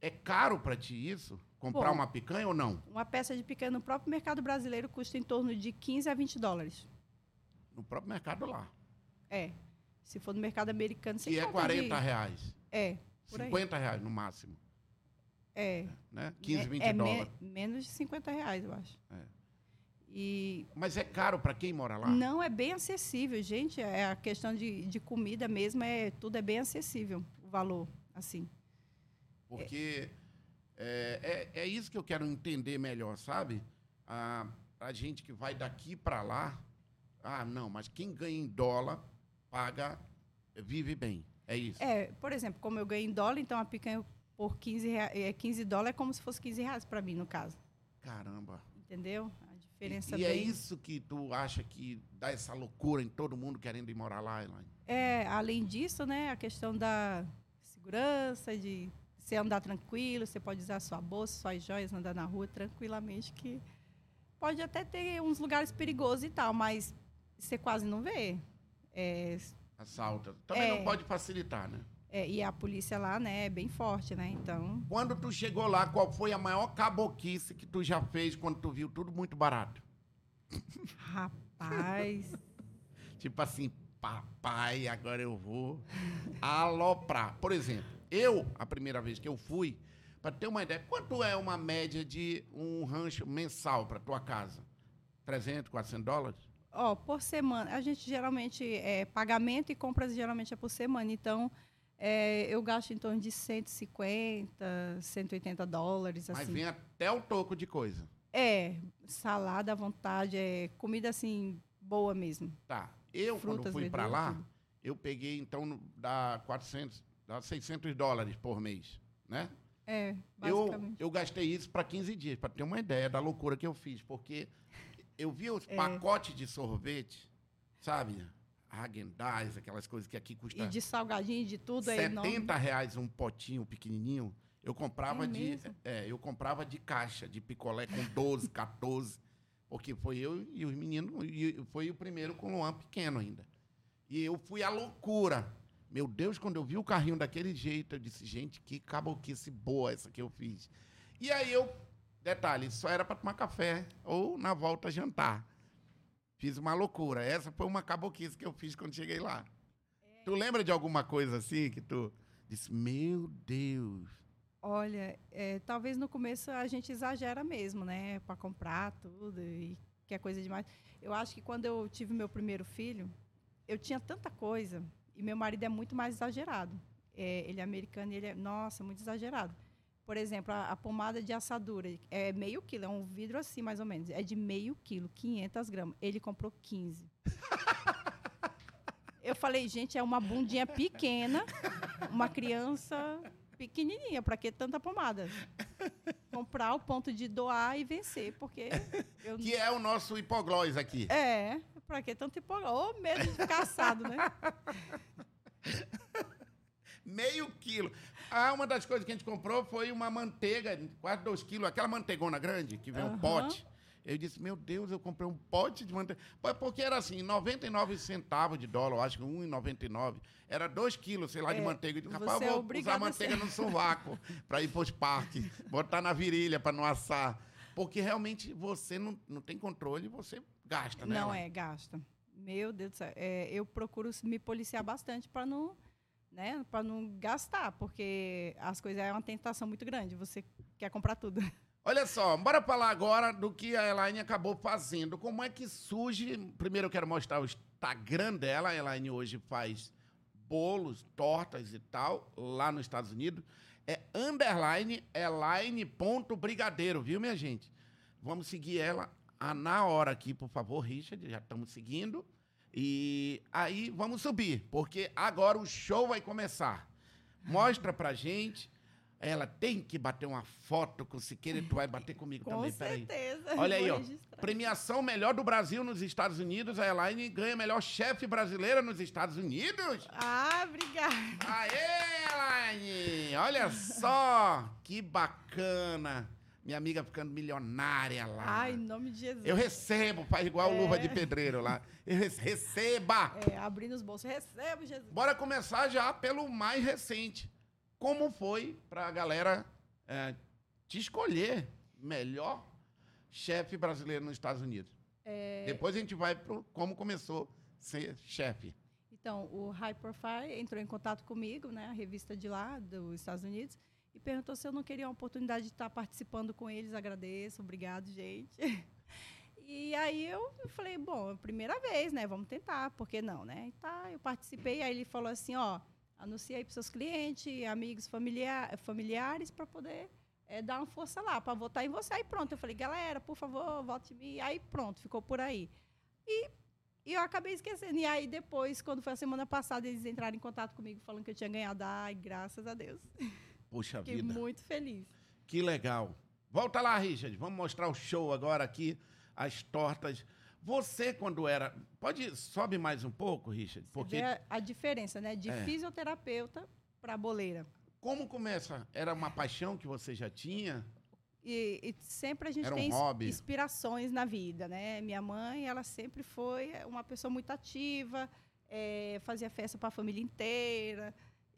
[0.01, 1.39] É caro para ti isso?
[1.59, 1.95] Comprar Bom.
[1.95, 2.81] uma picanha ou não?
[2.87, 6.37] Uma peça de picanha no próprio mercado brasileiro custa em torno de 15 a 20
[6.39, 6.87] dólares.
[7.75, 8.71] No próprio mercado lá.
[9.29, 9.51] É.
[10.03, 12.01] Se for no mercado americano, você E é compra 40 de...
[12.01, 12.55] reais.
[12.71, 12.97] É,
[13.29, 13.47] por aí.
[13.47, 14.55] 50 reais no máximo.
[15.55, 15.87] É.
[16.11, 16.33] Né?
[16.43, 17.33] 15, é, 20 é me- dólares.
[17.41, 18.99] menos de 50 reais, eu acho.
[19.09, 19.25] É.
[20.19, 22.07] E Mas é caro para quem mora lá?
[22.09, 23.79] não é bem acessível, gente.
[23.79, 28.49] É a questão de, de comida mesmo, é, tudo é bem acessível, o valor, assim.
[29.47, 30.09] Porque
[30.75, 33.61] é, é, é isso que eu quero entender melhor, sabe?
[34.07, 34.47] A,
[34.79, 36.59] a gente que vai daqui para lá,
[37.23, 38.99] ah, não, mas quem ganha em dólar
[39.51, 39.99] paga,
[40.55, 41.23] vive bem.
[41.45, 41.81] É isso.
[41.83, 44.03] É, por exemplo, como eu ganho em dólar, então a picanha
[44.35, 47.27] por 15, rea- é, 15 dólares é como se fosse 15 reais para mim, no
[47.27, 47.55] caso.
[48.01, 48.63] Caramba.
[48.75, 49.31] Entendeu?
[49.77, 50.43] Diferença E, e é bem...
[50.47, 54.43] isso que tu acha que dá essa loucura em todo mundo querendo ir morar lá,
[54.43, 54.65] Elaine?
[54.87, 57.23] É, além disso, né, a questão da
[57.61, 62.47] segurança, de você andar tranquilo, você pode usar sua bolsa, suas joias, andar na rua
[62.47, 63.61] tranquilamente, que
[64.39, 66.95] pode até ter uns lugares perigosos e tal, mas
[67.37, 68.37] você quase não vê.
[68.93, 69.37] É,
[69.77, 70.35] Assalta.
[70.47, 70.77] Também É.
[70.77, 71.79] não pode facilitar, né?
[72.17, 74.29] É, e a polícia lá, né, é bem forte, né?
[74.29, 78.59] Então, Quando tu chegou lá, qual foi a maior caboquice que tu já fez quando
[78.59, 79.81] tu viu tudo muito barato?
[80.97, 82.33] rapaz,
[83.19, 85.83] Tipo assim, papai, agora eu vou
[86.41, 87.35] aloprar.
[87.39, 89.77] Por exemplo, eu, a primeira vez que eu fui,
[90.21, 94.63] para ter uma ideia, quanto é uma média de um rancho mensal para tua casa?
[95.25, 96.47] 300, 400 dólares?
[96.77, 101.51] ó, por semana, a gente geralmente é pagamento e compras geralmente é por semana, então
[101.97, 106.53] é, eu gasto em torno de 150, 180 dólares, Mas assim.
[106.53, 108.07] vem até o toco de coisa.
[108.31, 108.75] É,
[109.07, 112.51] salada à vontade, é comida assim, boa mesmo.
[112.67, 112.91] Tá.
[113.13, 114.45] Eu, quando Frutas, fui para lá, tudo.
[114.83, 119.49] eu peguei, então, dá 400, dá 600 dólares por mês, né?
[119.87, 120.95] É, Eu, basicamente.
[120.99, 124.01] eu gastei isso para 15 dias, para ter uma ideia da loucura que eu fiz,
[124.01, 124.47] porque
[125.17, 125.51] eu vi É.
[125.51, 127.27] os pacotes de sorvete,
[127.79, 128.23] sabe?
[128.77, 132.31] Häagen-Dazs, aquelas coisas que aqui custa E de salgadinho, de tudo, é enorme.
[132.31, 134.33] 70 reais um potinho pequenininho.
[134.63, 139.19] Eu comprava É de, é, eu comprava de caixa, de picolé com 12, 14,
[139.69, 143.45] porque foi eu e os meninos, e foi o primeiro com o Luan pequeno ainda.
[144.09, 145.51] E eu fui à loucura.
[145.89, 149.91] Meu Deus, quando eu vi o carrinho daquele jeito, eu disse, gente, que caboquice boa
[149.93, 150.69] essa que eu fiz.
[151.19, 151.73] E aí eu,
[152.21, 155.47] detalhe, só era para tomar café ou na volta jantar.
[156.37, 157.23] Fiz uma loucura.
[157.23, 159.43] Essa foi uma caboquice que eu fiz quando cheguei lá.
[160.23, 162.11] Tu lembra de alguma coisa assim que tu
[162.47, 164.07] disse, meu Deus.
[164.61, 168.19] Olha, é, talvez no começo a gente exagera mesmo, né?
[168.21, 170.65] Para comprar tudo e que é coisa demais.
[171.01, 173.09] Eu acho que quando eu tive meu primeiro filho,
[173.67, 174.83] eu tinha tanta coisa
[175.15, 176.79] e meu marido é muito mais exagerado.
[177.15, 179.55] É, ele é americano ele é, nossa, muito exagerado.
[180.07, 183.81] Por exemplo, a, a pomada de assadura é meio quilo, é um vidro assim mais
[183.81, 184.09] ou menos.
[184.09, 185.95] É de meio quilo, 500 gramas.
[186.01, 187.11] Ele comprou 15.
[189.21, 191.43] Eu falei, gente, é uma bundinha pequena,
[192.09, 193.21] uma criança
[193.57, 195.27] pequenininha, para que tanta pomada?
[196.31, 198.69] Comprar o ponto de doar e vencer, porque
[199.25, 201.07] eu Que é o nosso hipoglós aqui.
[201.11, 202.71] é, para que tanto hipoglós?
[202.71, 204.15] Ô, medo de assado, né?
[207.03, 207.91] Meio quilo.
[208.29, 211.87] Ah, uma das coisas que a gente comprou foi uma manteiga, quase dois quilos, aquela
[211.87, 213.17] manteigona grande, que vem um Aham.
[213.19, 213.65] pote.
[214.05, 216.21] Eu disse, meu Deus, eu comprei um pote de manteiga.
[216.59, 220.21] Porque era assim, 99 centavos de dólar, eu acho que 1,99.
[220.47, 221.99] Era 2 quilos, sei lá, de É, manteiga.
[221.99, 224.69] Eu disse, rapaz, é eu vou obrigado usar a ser- manteiga no sovaco para ir
[224.69, 227.37] para os parques, botar na virilha para não assar.
[227.75, 231.13] Porque realmente você não, não tem controle, você gasta, né?
[231.19, 231.99] Não é, gasta.
[232.33, 233.11] Meu Deus do céu.
[233.13, 235.75] É, eu procuro me policiar bastante para não,
[236.37, 240.15] né, para não gastar, porque as coisas é uma tentação muito grande.
[240.15, 240.45] Você
[240.77, 241.41] quer comprar tudo.
[241.83, 245.17] Olha só, bora falar agora do que a Elaine acabou fazendo.
[245.17, 246.37] Como é que surge?
[246.55, 248.69] Primeiro eu quero mostrar o Instagram dela.
[248.69, 249.91] A Elaine hoje faz
[250.47, 253.43] bolos, tortas e tal, lá nos Estados Unidos.
[253.87, 257.71] É underline elaine.brigadeiro, viu, minha gente?
[258.21, 261.27] Vamos seguir ela ah, na hora aqui, por favor, Richard.
[261.27, 262.23] Já estamos seguindo.
[262.73, 266.87] E aí vamos subir, porque agora o show vai começar.
[267.43, 268.69] Mostra pra gente.
[269.19, 272.51] Ela tem que bater uma foto com o Siqueira e tu vai bater comigo Com
[272.51, 272.97] também, peraí.
[273.07, 273.55] certeza.
[273.59, 273.99] Olha aí, ó.
[274.39, 276.77] Premiação melhor do Brasil nos Estados Unidos.
[276.77, 280.07] A Elaine ganha melhor chefe brasileira nos Estados Unidos.
[280.11, 281.15] Ah, obrigada.
[281.47, 283.35] Aê, Elaine!
[283.37, 286.29] Olha só, que bacana.
[286.67, 288.43] Minha amiga ficando milionária lá.
[288.45, 289.45] Ai, em nome de Jesus.
[289.45, 290.77] Eu recebo, faz igual É.
[290.77, 291.81] luva de pedreiro lá.
[292.05, 293.39] Eu rece- receba!
[293.49, 294.29] É, abrindo os bolsos.
[294.29, 295.09] Recebo, Jesus.
[295.13, 297.49] Bora começar já pelo mais recente.
[297.97, 299.65] Como foi pra galera
[300.09, 300.35] é,
[300.89, 302.69] te escolher melhor
[303.31, 304.91] chefe brasileiro nos Estados Unidos.
[305.23, 307.43] É, Depois a gente vai para como começou
[307.79, 308.75] a ser chefe.
[309.09, 313.43] Então, o High Profile entrou em contato comigo, né, a revista de lá, dos Estados
[313.45, 313.77] Unidos,
[314.17, 316.93] e perguntou se eu não queria uma oportunidade de estar participando com eles.
[316.93, 318.57] Agradeço, obrigado, gente.
[319.69, 322.25] E aí eu falei, bom, é primeira vez, né?
[322.25, 323.67] Vamos tentar, por que não, né?
[323.67, 325.81] E tá, eu participei, aí ele falou assim, ó,
[326.17, 330.09] anuncia aí para seus clientes, amigos, familiar, familiares, para poder
[330.47, 332.13] é, dar uma força lá, para votar em você.
[332.13, 334.39] Aí pronto, eu falei, galera, por favor, vote em mim.
[334.39, 335.69] Aí pronto, ficou por aí.
[336.25, 336.49] E,
[337.05, 337.97] e eu acabei esquecendo.
[337.97, 341.31] E aí depois, quando foi a semana passada, eles entraram em contato comigo falando que
[341.31, 341.83] eu tinha ganhado.
[341.83, 343.01] Ai, graças a Deus.
[343.69, 344.33] Puxa Fiquei vida.
[344.33, 345.05] muito feliz.
[345.45, 346.15] Que legal.
[346.49, 347.35] Volta lá, Richard.
[347.37, 348.97] Vamos mostrar o show agora aqui,
[349.35, 350.25] as tortas.
[350.61, 351.75] Você, quando era.
[351.99, 352.35] Pode.
[352.35, 353.87] Sobe mais um pouco, Richard?
[353.91, 355.35] Porque a, a diferença, né?
[355.35, 355.63] De É.
[355.63, 356.67] fisioterapeuta
[357.01, 357.65] para boleira.
[357.99, 358.87] como começa?
[358.93, 360.85] Era uma paixão que você já tinha?
[361.43, 363.27] E, e sempre a gente um tem hobby.
[363.27, 364.99] inspirações na vida, né?
[365.01, 368.29] Minha mãe, ela sempre foi uma pessoa muito ativa,
[368.69, 371.13] eh, fazia festa para a família inteira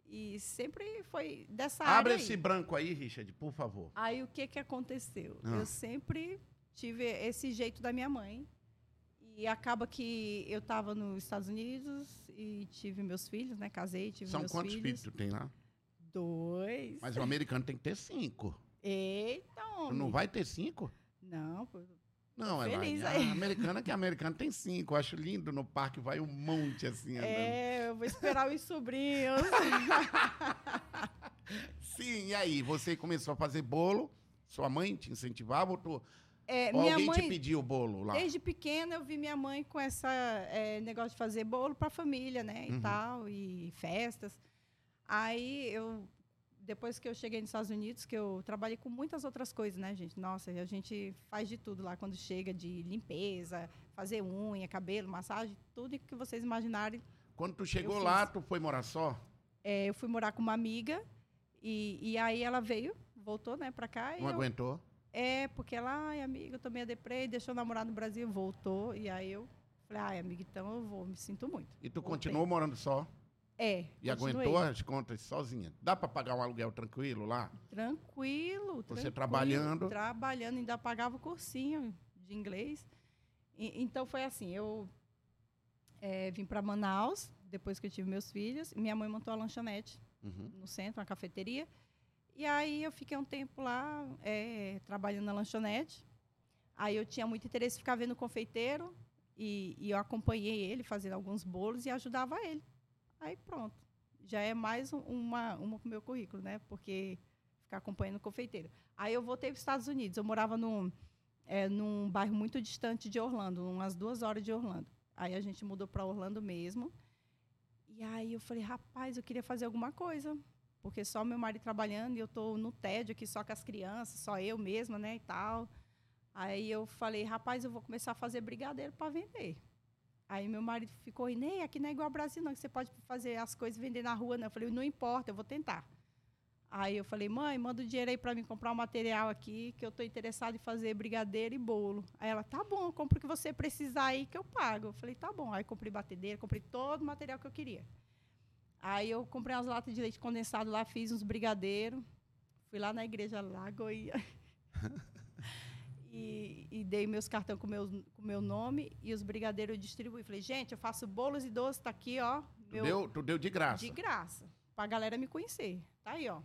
[0.10, 2.22] e sempre foi dessa Abre área aí.
[2.22, 3.92] esse branco aí, Richard, por favor.
[3.96, 5.40] Aí o que que aconteceu?
[5.44, 5.58] Ah.
[5.58, 6.40] Eu sempre
[6.76, 8.48] tive esse jeito da minha mãe.
[9.36, 13.70] E acaba que eu estava nos Estados Unidos e tive meus filhos, né?
[13.70, 14.84] Casei, tive São meus quantos filhos.
[14.86, 15.50] filhos tu tem lá?
[16.14, 17.00] Dois.
[17.02, 18.60] Mas o americano tem que ter cinco.
[18.84, 19.98] Eita, Tu homem.
[19.98, 20.92] não vai ter cinco?
[21.22, 21.66] Não,
[22.40, 23.06] Não, Feliz Elaine.
[23.06, 23.32] aí.
[23.32, 24.94] Americana que a americana tem cinco.
[24.94, 27.36] Eu acho lindo no parque, vai um monte assim andando.
[27.36, 29.42] É, eu vou esperar os sobrinhos.
[31.82, 32.62] Sim, e aí?
[32.62, 34.12] Você começou a fazer bolo?
[34.48, 36.02] Sua mãe te incentivava ou, tu,
[36.48, 38.14] É, ou minha alguém te mãe, pediu o bolo lá?
[38.14, 40.06] desde pequena, eu vi minha mãe com esse
[40.82, 42.66] negócio de fazer bolo para a família, né?
[42.68, 42.82] E Uhum.
[42.82, 44.38] tal, e festas.
[45.08, 46.08] Aí eu,
[46.70, 49.96] depois que eu cheguei nos Estados Unidos, que eu trabalhei com muitas outras coisas, né,
[49.96, 50.20] gente?
[50.20, 55.58] Nossa, a gente faz de tudo lá quando chega, de limpeza, fazer unha, cabelo, massagem,
[55.74, 57.02] tudo que vocês imaginarem.
[57.36, 59.20] Quando tu chegou lá, tu foi morar só?
[59.64, 61.04] É, eu fui morar com uma amiga
[61.60, 64.16] e, e aí ela veio, voltou, né, para cá.
[64.16, 64.80] e Não eu- aguentou?
[65.12, 68.96] É, porque ela, ai, amiga, eu também a deprê, deixou eu namorar no Brasil, voltou.
[68.96, 69.50] E aí eu
[69.88, 71.68] falei, ai, amiga, então eu vou, me sinto muito.
[71.82, 72.12] E tu Voltei.
[72.18, 73.08] continuou morando só?
[73.62, 73.86] É.
[74.02, 75.74] E aguentou as contas sozinha?
[75.82, 77.52] Dá pra pagar um aluguel tranquilo lá?
[77.70, 79.90] Tranquilo, Você tranquilo, trabalhando?
[79.90, 82.88] Trabalhando, ainda pagava o cursinho de inglês.
[83.58, 84.88] E- então foi assim, eu
[86.02, 88.74] é, vim para Manaus, depois que eu tive meus filhos.
[88.74, 90.50] Minha mãe montou a lanchonete Uhum.
[90.58, 91.68] no centro, uma cafeteria.
[92.38, 96.06] E aí eu fiquei um tempo lá é, trabalhando na lanchonete.
[96.78, 98.96] Aí eu tinha muito interesse em ficar vendo o confeiteiro
[99.38, 102.64] e, e eu acompanhei ele fazendo alguns bolos e ajudava ele.
[103.20, 103.76] Aí pronto,
[104.26, 106.60] já é mais um- uma uma pro meu currículo, né?
[106.68, 107.18] Porque
[107.64, 108.72] ficar acompanhando o confeiteiro.
[108.96, 110.18] Aí eu voltei para os Estados Unidos.
[110.18, 110.92] Eu morava num
[111.46, 114.88] é, num bairro muito distante de Orlando, umas duas horas de Orlando.
[115.18, 116.94] Aí a gente mudou para Orlando mesmo.
[117.88, 120.38] E aí eu falei, rapaz, eu queria fazer alguma coisa
[120.82, 124.20] porque só meu marido trabalhando e eu tô no tédio aqui só com as crianças,
[124.22, 125.68] só eu mesma, né, e tal.
[126.34, 129.58] Aí eu falei, rapaz, eu vou começar a fazer brigadeiro para vender.
[130.30, 132.92] Aí meu marido ficou, Inê, aqui não é igual ao Brasil não, que você pode
[133.08, 134.46] fazer as coisas vender na rua, não.
[134.46, 135.84] Eu falei, não importa, eu vou tentar.
[136.70, 139.84] Aí eu falei, mãe, manda o dinheiro aí para mim comprar um material aqui, que
[139.84, 142.06] eu tô interessada em fazer brigadeiro e bolo.
[142.20, 144.90] Aí ela, tá bom, compra o que você precisar aí que eu pago.
[144.90, 145.52] Eu falei, tá bom.
[145.52, 147.84] Aí comprei batedeira, comprei todo o material que eu queria.
[148.80, 152.04] Aí eu comprei umas latas de leite condensado lá, fiz uns brigadeiros.
[152.70, 154.14] Fui lá na igreja Lagoia.
[156.12, 160.24] e, e dei meus cartões com meu, com meu nome e os brigadeiros eu distribuí.
[160.24, 162.42] Falei, gente, eu faço bolos e doces, tá aqui, ó.
[162.42, 163.84] Tu, Meu, deu, tu deu de graça?
[163.84, 164.50] de graça.
[164.76, 165.84] Pra galera me conhecer.
[166.04, 166.42] Tá aí, ó.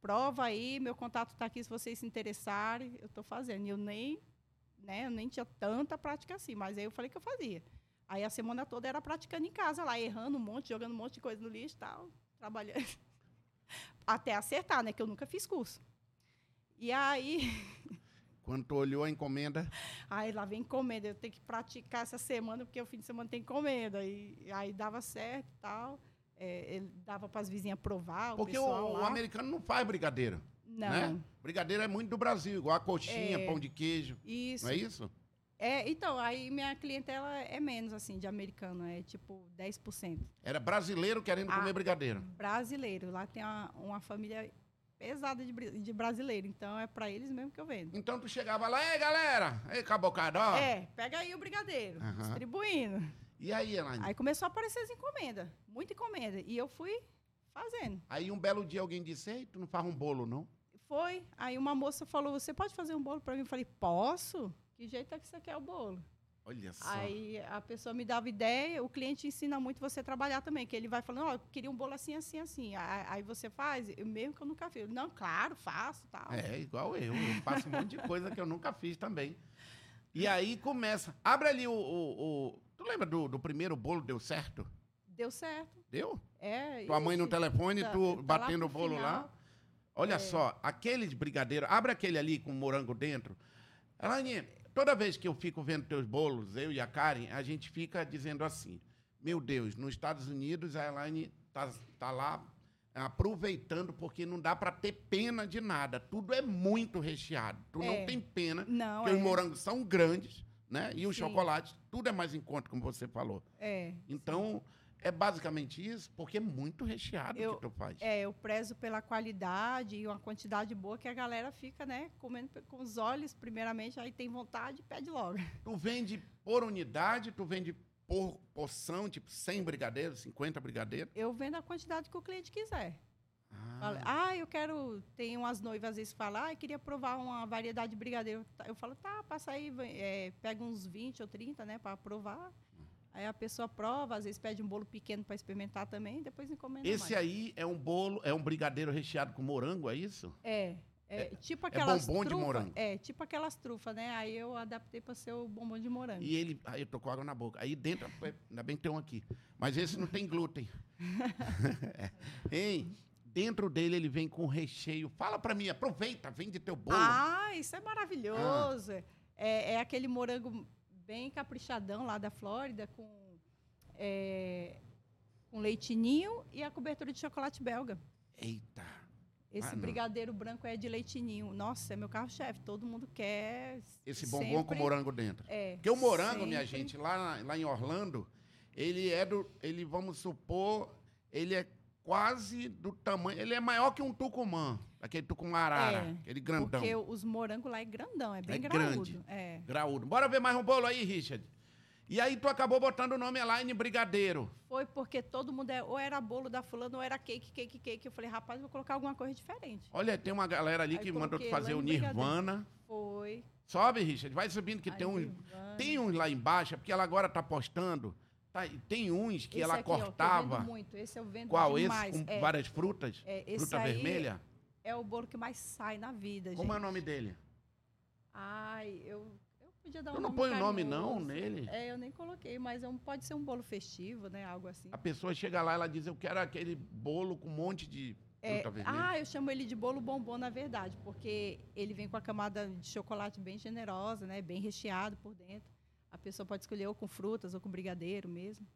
[0.00, 2.96] Prova aí, meu contato tá aqui se vocês se interessarem.
[3.00, 3.66] Eu tô fazendo.
[3.66, 4.22] E eu nem,
[4.78, 7.62] né, eu nem tinha tanta prática assim, mas aí eu falei que eu fazia.
[8.06, 11.14] Aí a semana toda era praticando em casa lá, errando um monte, jogando um monte
[11.14, 12.86] de coisa no lixo e tal, trabalhando.
[14.06, 14.92] Até acertar, né?
[14.92, 15.82] Que eu nunca fiz curso.
[16.78, 17.40] E aí,
[18.48, 19.70] Quando tu olhou a encomenda,
[20.08, 21.06] aí lá vem encomenda.
[21.08, 24.02] Eu tenho que praticar essa semana, porque o fim de semana tem encomenda.
[24.02, 26.00] E aí dava certo e tal.
[26.34, 30.88] É, ele dava para as vizinhas provar, porque o, o americano não faz brigadeiro, Não,
[30.88, 31.20] né?
[31.42, 33.44] Brigadeiro é muito do Brasil, igual a coxinha, É.
[33.44, 34.64] pão de queijo, isso.
[34.64, 35.10] não é isso?
[35.58, 40.20] É, então, aí minha clientela é menos, assim, de americano, é tipo 10%.
[40.40, 41.56] Era brasileiro querendo Ah.
[41.58, 42.20] comer brigadeiro.
[42.20, 44.48] Brasileiro, lá tem uma, uma família
[44.98, 47.96] pesada de, de brasileiro, então é para eles mesmo que eu vendo.
[47.96, 50.56] Então tu chegava lá, ei galera, ei cabocadó.
[50.56, 52.16] É, pega aí o brigadeiro, Aham.
[52.16, 53.04] distribuindo.
[53.38, 54.04] E aí, Elaine?
[54.04, 57.00] Aí começou a aparecer as encomendas, muita encomenda, e eu fui
[57.52, 58.02] fazendo.
[58.10, 60.46] Aí um belo dia alguém disse, ei, tu não faz um bolo, não?
[60.88, 61.22] Foi.
[61.36, 63.40] Aí uma moça falou: Você pode fazer um bolo para mim?
[63.40, 64.52] Eu falei: Posso?
[64.74, 66.02] Que jeito é que você quer o bolo?
[66.48, 66.88] Olha só.
[66.88, 70.74] Aí a pessoa me dava ideia, o cliente ensina muito você a trabalhar também, que
[70.74, 72.74] ele vai falando, ó, eu queria um bolo assim, assim, assim.
[72.74, 74.88] Aí, você faz, eu, mesmo que eu nunca fiz.
[74.88, 76.32] Não, claro, faço, tal.
[76.32, 77.14] É, igual eu.
[77.14, 79.36] Eu faço um monte de coisa que eu nunca fiz também.
[80.14, 81.14] E aí começa.
[81.22, 81.72] Abre ali o.
[81.72, 84.00] o- o- Tu lembra do, do primeiro bolo?
[84.00, 84.66] Deu certo?
[85.06, 85.84] Deu certo.
[85.90, 86.18] Deu?
[86.38, 89.00] É, Tua mãe no telefone, tá- tu tá lá batendo o bolo lá.
[89.24, 89.32] final.
[89.94, 90.18] Olha É.
[90.18, 91.68] só, aqueles brigadeiros.
[91.70, 93.36] Abre aquele ali com morango dentro.
[94.00, 94.46] Elaine,
[94.78, 98.04] toda vez que eu fico vendo teus bolos, eu e a Karen, a gente fica
[98.04, 98.80] dizendo assim:
[99.20, 102.44] Meu Deus, nos Estados Unidos a Elaine tá, tá lá
[102.94, 105.98] aproveitando porque não dá para ter pena de nada.
[105.98, 107.58] Tudo é muito recheado.
[107.72, 108.04] Tu não É.
[108.04, 109.18] tem pena, Não, porque é.
[109.18, 110.92] os morangos são grandes, né?
[110.94, 111.22] E os Sim.
[111.22, 113.42] chocolates, tudo é mais em conta, como você falou.
[113.58, 113.94] É.
[114.08, 114.62] Então,
[115.02, 117.96] é basicamente isso, porque é muito recheado Eu- que tu faz.
[118.00, 122.62] É, eu prezo pela qualidade e uma quantidade boa que a galera fica, né, comendo
[122.62, 125.36] com os olhos, primeiramente, aí tem vontade e pede logo.
[125.64, 127.74] Tu vende por unidade, tu vende
[128.06, 131.12] por porção, tipo 100 brigadeiros, 50 brigadeiros.
[131.14, 132.98] Eu vendo a quantidade que o cliente quiser.
[133.50, 135.02] Ah, Fala, ah, eu quero.
[135.16, 138.44] Tem umas noivas às vezes que falam, ah, eu queria provar uma variedade de brigadeiro.
[138.66, 142.52] Eu falo, tá, passa aí, é, pega uns 20 ou 30, né, para provar.
[143.18, 146.86] Aí a pessoa prova, às vezes pede um bolo pequeno para experimentar também, depois encomenda
[146.88, 147.16] Esse mais.
[147.16, 150.32] aí é um bolo, é um brigadeiro recheado com morango, é isso?
[150.44, 150.76] É.
[151.08, 152.72] É, tipo aquelas bombom de trufa- morango.
[152.76, 154.10] É, tipo aquelas trufas, né?
[154.10, 156.22] Aí eu adaptei para ser o bombom de morango.
[156.22, 156.60] E ele.
[156.64, 157.58] Aí eu tô com água na boca.
[157.60, 159.24] Aí dentro, é, ainda bem que tem um aqui.
[159.58, 160.68] Mas esse não tem glúten.
[161.98, 162.10] É.
[162.52, 162.96] Hein?
[163.24, 165.08] Dentro dele ele vem com recheio.
[165.08, 166.96] Fala pra mim, aproveita, vende teu bolo.
[167.00, 168.92] Ah, isso é maravilhoso.
[169.36, 170.66] É, é aquele morango
[171.08, 173.08] bem caprichadão lá da Flórida, com,
[173.96, 174.76] é,
[175.50, 177.98] com leitinho e a cobertura de chocolate belga.
[178.36, 178.84] Eita.
[179.50, 181.50] Esse Ah, brigadeiro branco é de leitinho.
[181.54, 182.60] Nossa, é meu carro-chefe.
[182.60, 183.80] Todo mundo quer.
[184.04, 185.46] Esse bombom com sempre- morango dentro.
[185.48, 188.28] É, Porque o morango, minha sempre- gente, lá, lá em Orlando,
[188.76, 189.50] ele é do.
[189.62, 190.94] Ele, vamos supor,
[191.32, 191.66] ele é
[192.04, 193.40] quase do tamanho.
[193.40, 194.78] Ele é maior que um tucumã.
[195.00, 196.80] Aquele tucumã arara, É, aquele grandão.
[196.80, 198.82] Porque os morangos lá é grandão, é bem É graúdo.
[199.04, 199.20] grande.
[199.28, 199.60] É.
[199.64, 200.06] Graúdo.
[200.06, 201.44] Bora ver mais um bolo aí, Richard.
[202.08, 204.50] E aí tu acabou botando o nome Elaine Brigadeiro.
[204.66, 208.06] Foi porque todo mundo é, ou era bolo da fulana ou era cake, cake, cake.
[208.06, 209.88] Eu falei, rapaz, vou colocar alguma coisa diferente.
[209.92, 212.16] Olha, tem uma galera ali Aí que mandou tu fazer o Elaine Brigadeiro.
[212.18, 212.66] Nirvana.
[212.86, 213.44] Foi.
[213.66, 214.34] Sobe, Richard.
[214.34, 215.20] Vai subindo que Aí tem uns.
[215.20, 215.76] Nirvana.
[215.76, 218.14] Tem uns lá embaixo, é porque ela agora tá postando.
[218.50, 220.60] Tá, tem uns que Esse ela aqui, ó, que cortava.
[220.60, 220.96] muito.
[220.96, 221.76] Esse eu vendo Qual?
[221.78, 222.16] demais.
[222.16, 223.22] Esse com é, várias frutas?
[223.26, 224.40] é, esse Fruta vermelha?
[224.90, 226.86] É o bolo que mais sai na vida, Como é o gente.
[226.88, 227.30] nome dele?
[228.32, 229.20] Ai, eu,
[229.60, 231.68] eu podia dar um Tu não nome põe o nome não nele?
[231.70, 234.44] É, eu nem coloquei, mas é um, pode ser um bolo festivo, né?
[234.44, 234.88] Algo assim.
[234.92, 238.54] A pessoa chega lá, ela diz, eu quero aquele bolo com um monte de É,
[238.62, 239.04] fruta vermelha.
[239.08, 242.68] ah, eu chamo ele de bolo bombom, na verdade, porque ele vem com a camada
[242.68, 244.40] de chocolate bem generosa, né?
[244.40, 245.68] Bem recheado por dentro.
[246.10, 248.66] A pessoa pode escolher ou com frutas ou com brigadeiro mesmo.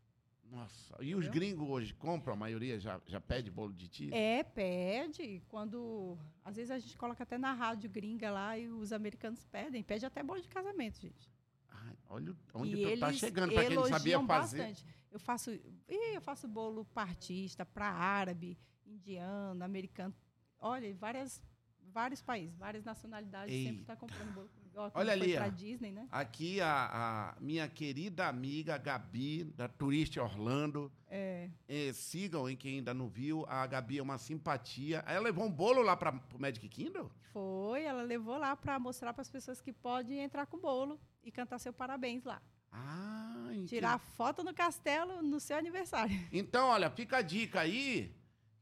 [0.52, 4.12] Nossa, e os gringos hoje compram, a maioria já, já pede bolo de ti?
[4.12, 5.42] É, pede.
[5.48, 6.18] Quando.
[6.44, 9.82] Às vezes a gente coloca até na rádio gringa lá e os americanos pedem.
[9.82, 11.32] Pede até bolo de casamento, gente.
[11.70, 14.58] Ai, olha onde e tu tá eles chegando, pra quem não sabia fazer.
[14.58, 14.86] bastante.
[15.10, 15.50] Eu faço,
[15.88, 20.14] eu faço bolo para artista, para árabe, indiano, americano.
[20.58, 21.42] Olha, várias,
[21.80, 24.50] vários países, várias nacionalidades sempre tá comprando bolo.
[24.74, 25.34] Ó, Olha ali.
[25.54, 26.06] Disney, né?
[26.10, 30.90] Aqui a, a minha querida amiga Gabi, da Turista Orlando.
[31.08, 33.44] É, Eh, sigam, em quem ainda não viu.
[33.48, 35.04] A Gabi é uma simpatia.
[35.06, 37.10] Ela levou um bolo lá para o Magic Kingdom?
[37.32, 41.30] foi, ela levou lá para mostrar para as pessoas que podem entrar com bolo e
[41.32, 42.42] cantar seu parabéns lá.
[42.70, 43.68] Ah, entendi.
[43.68, 46.14] Tirar foto no castelo no seu aniversário.
[46.32, 48.14] Então, olha, fica a dica aí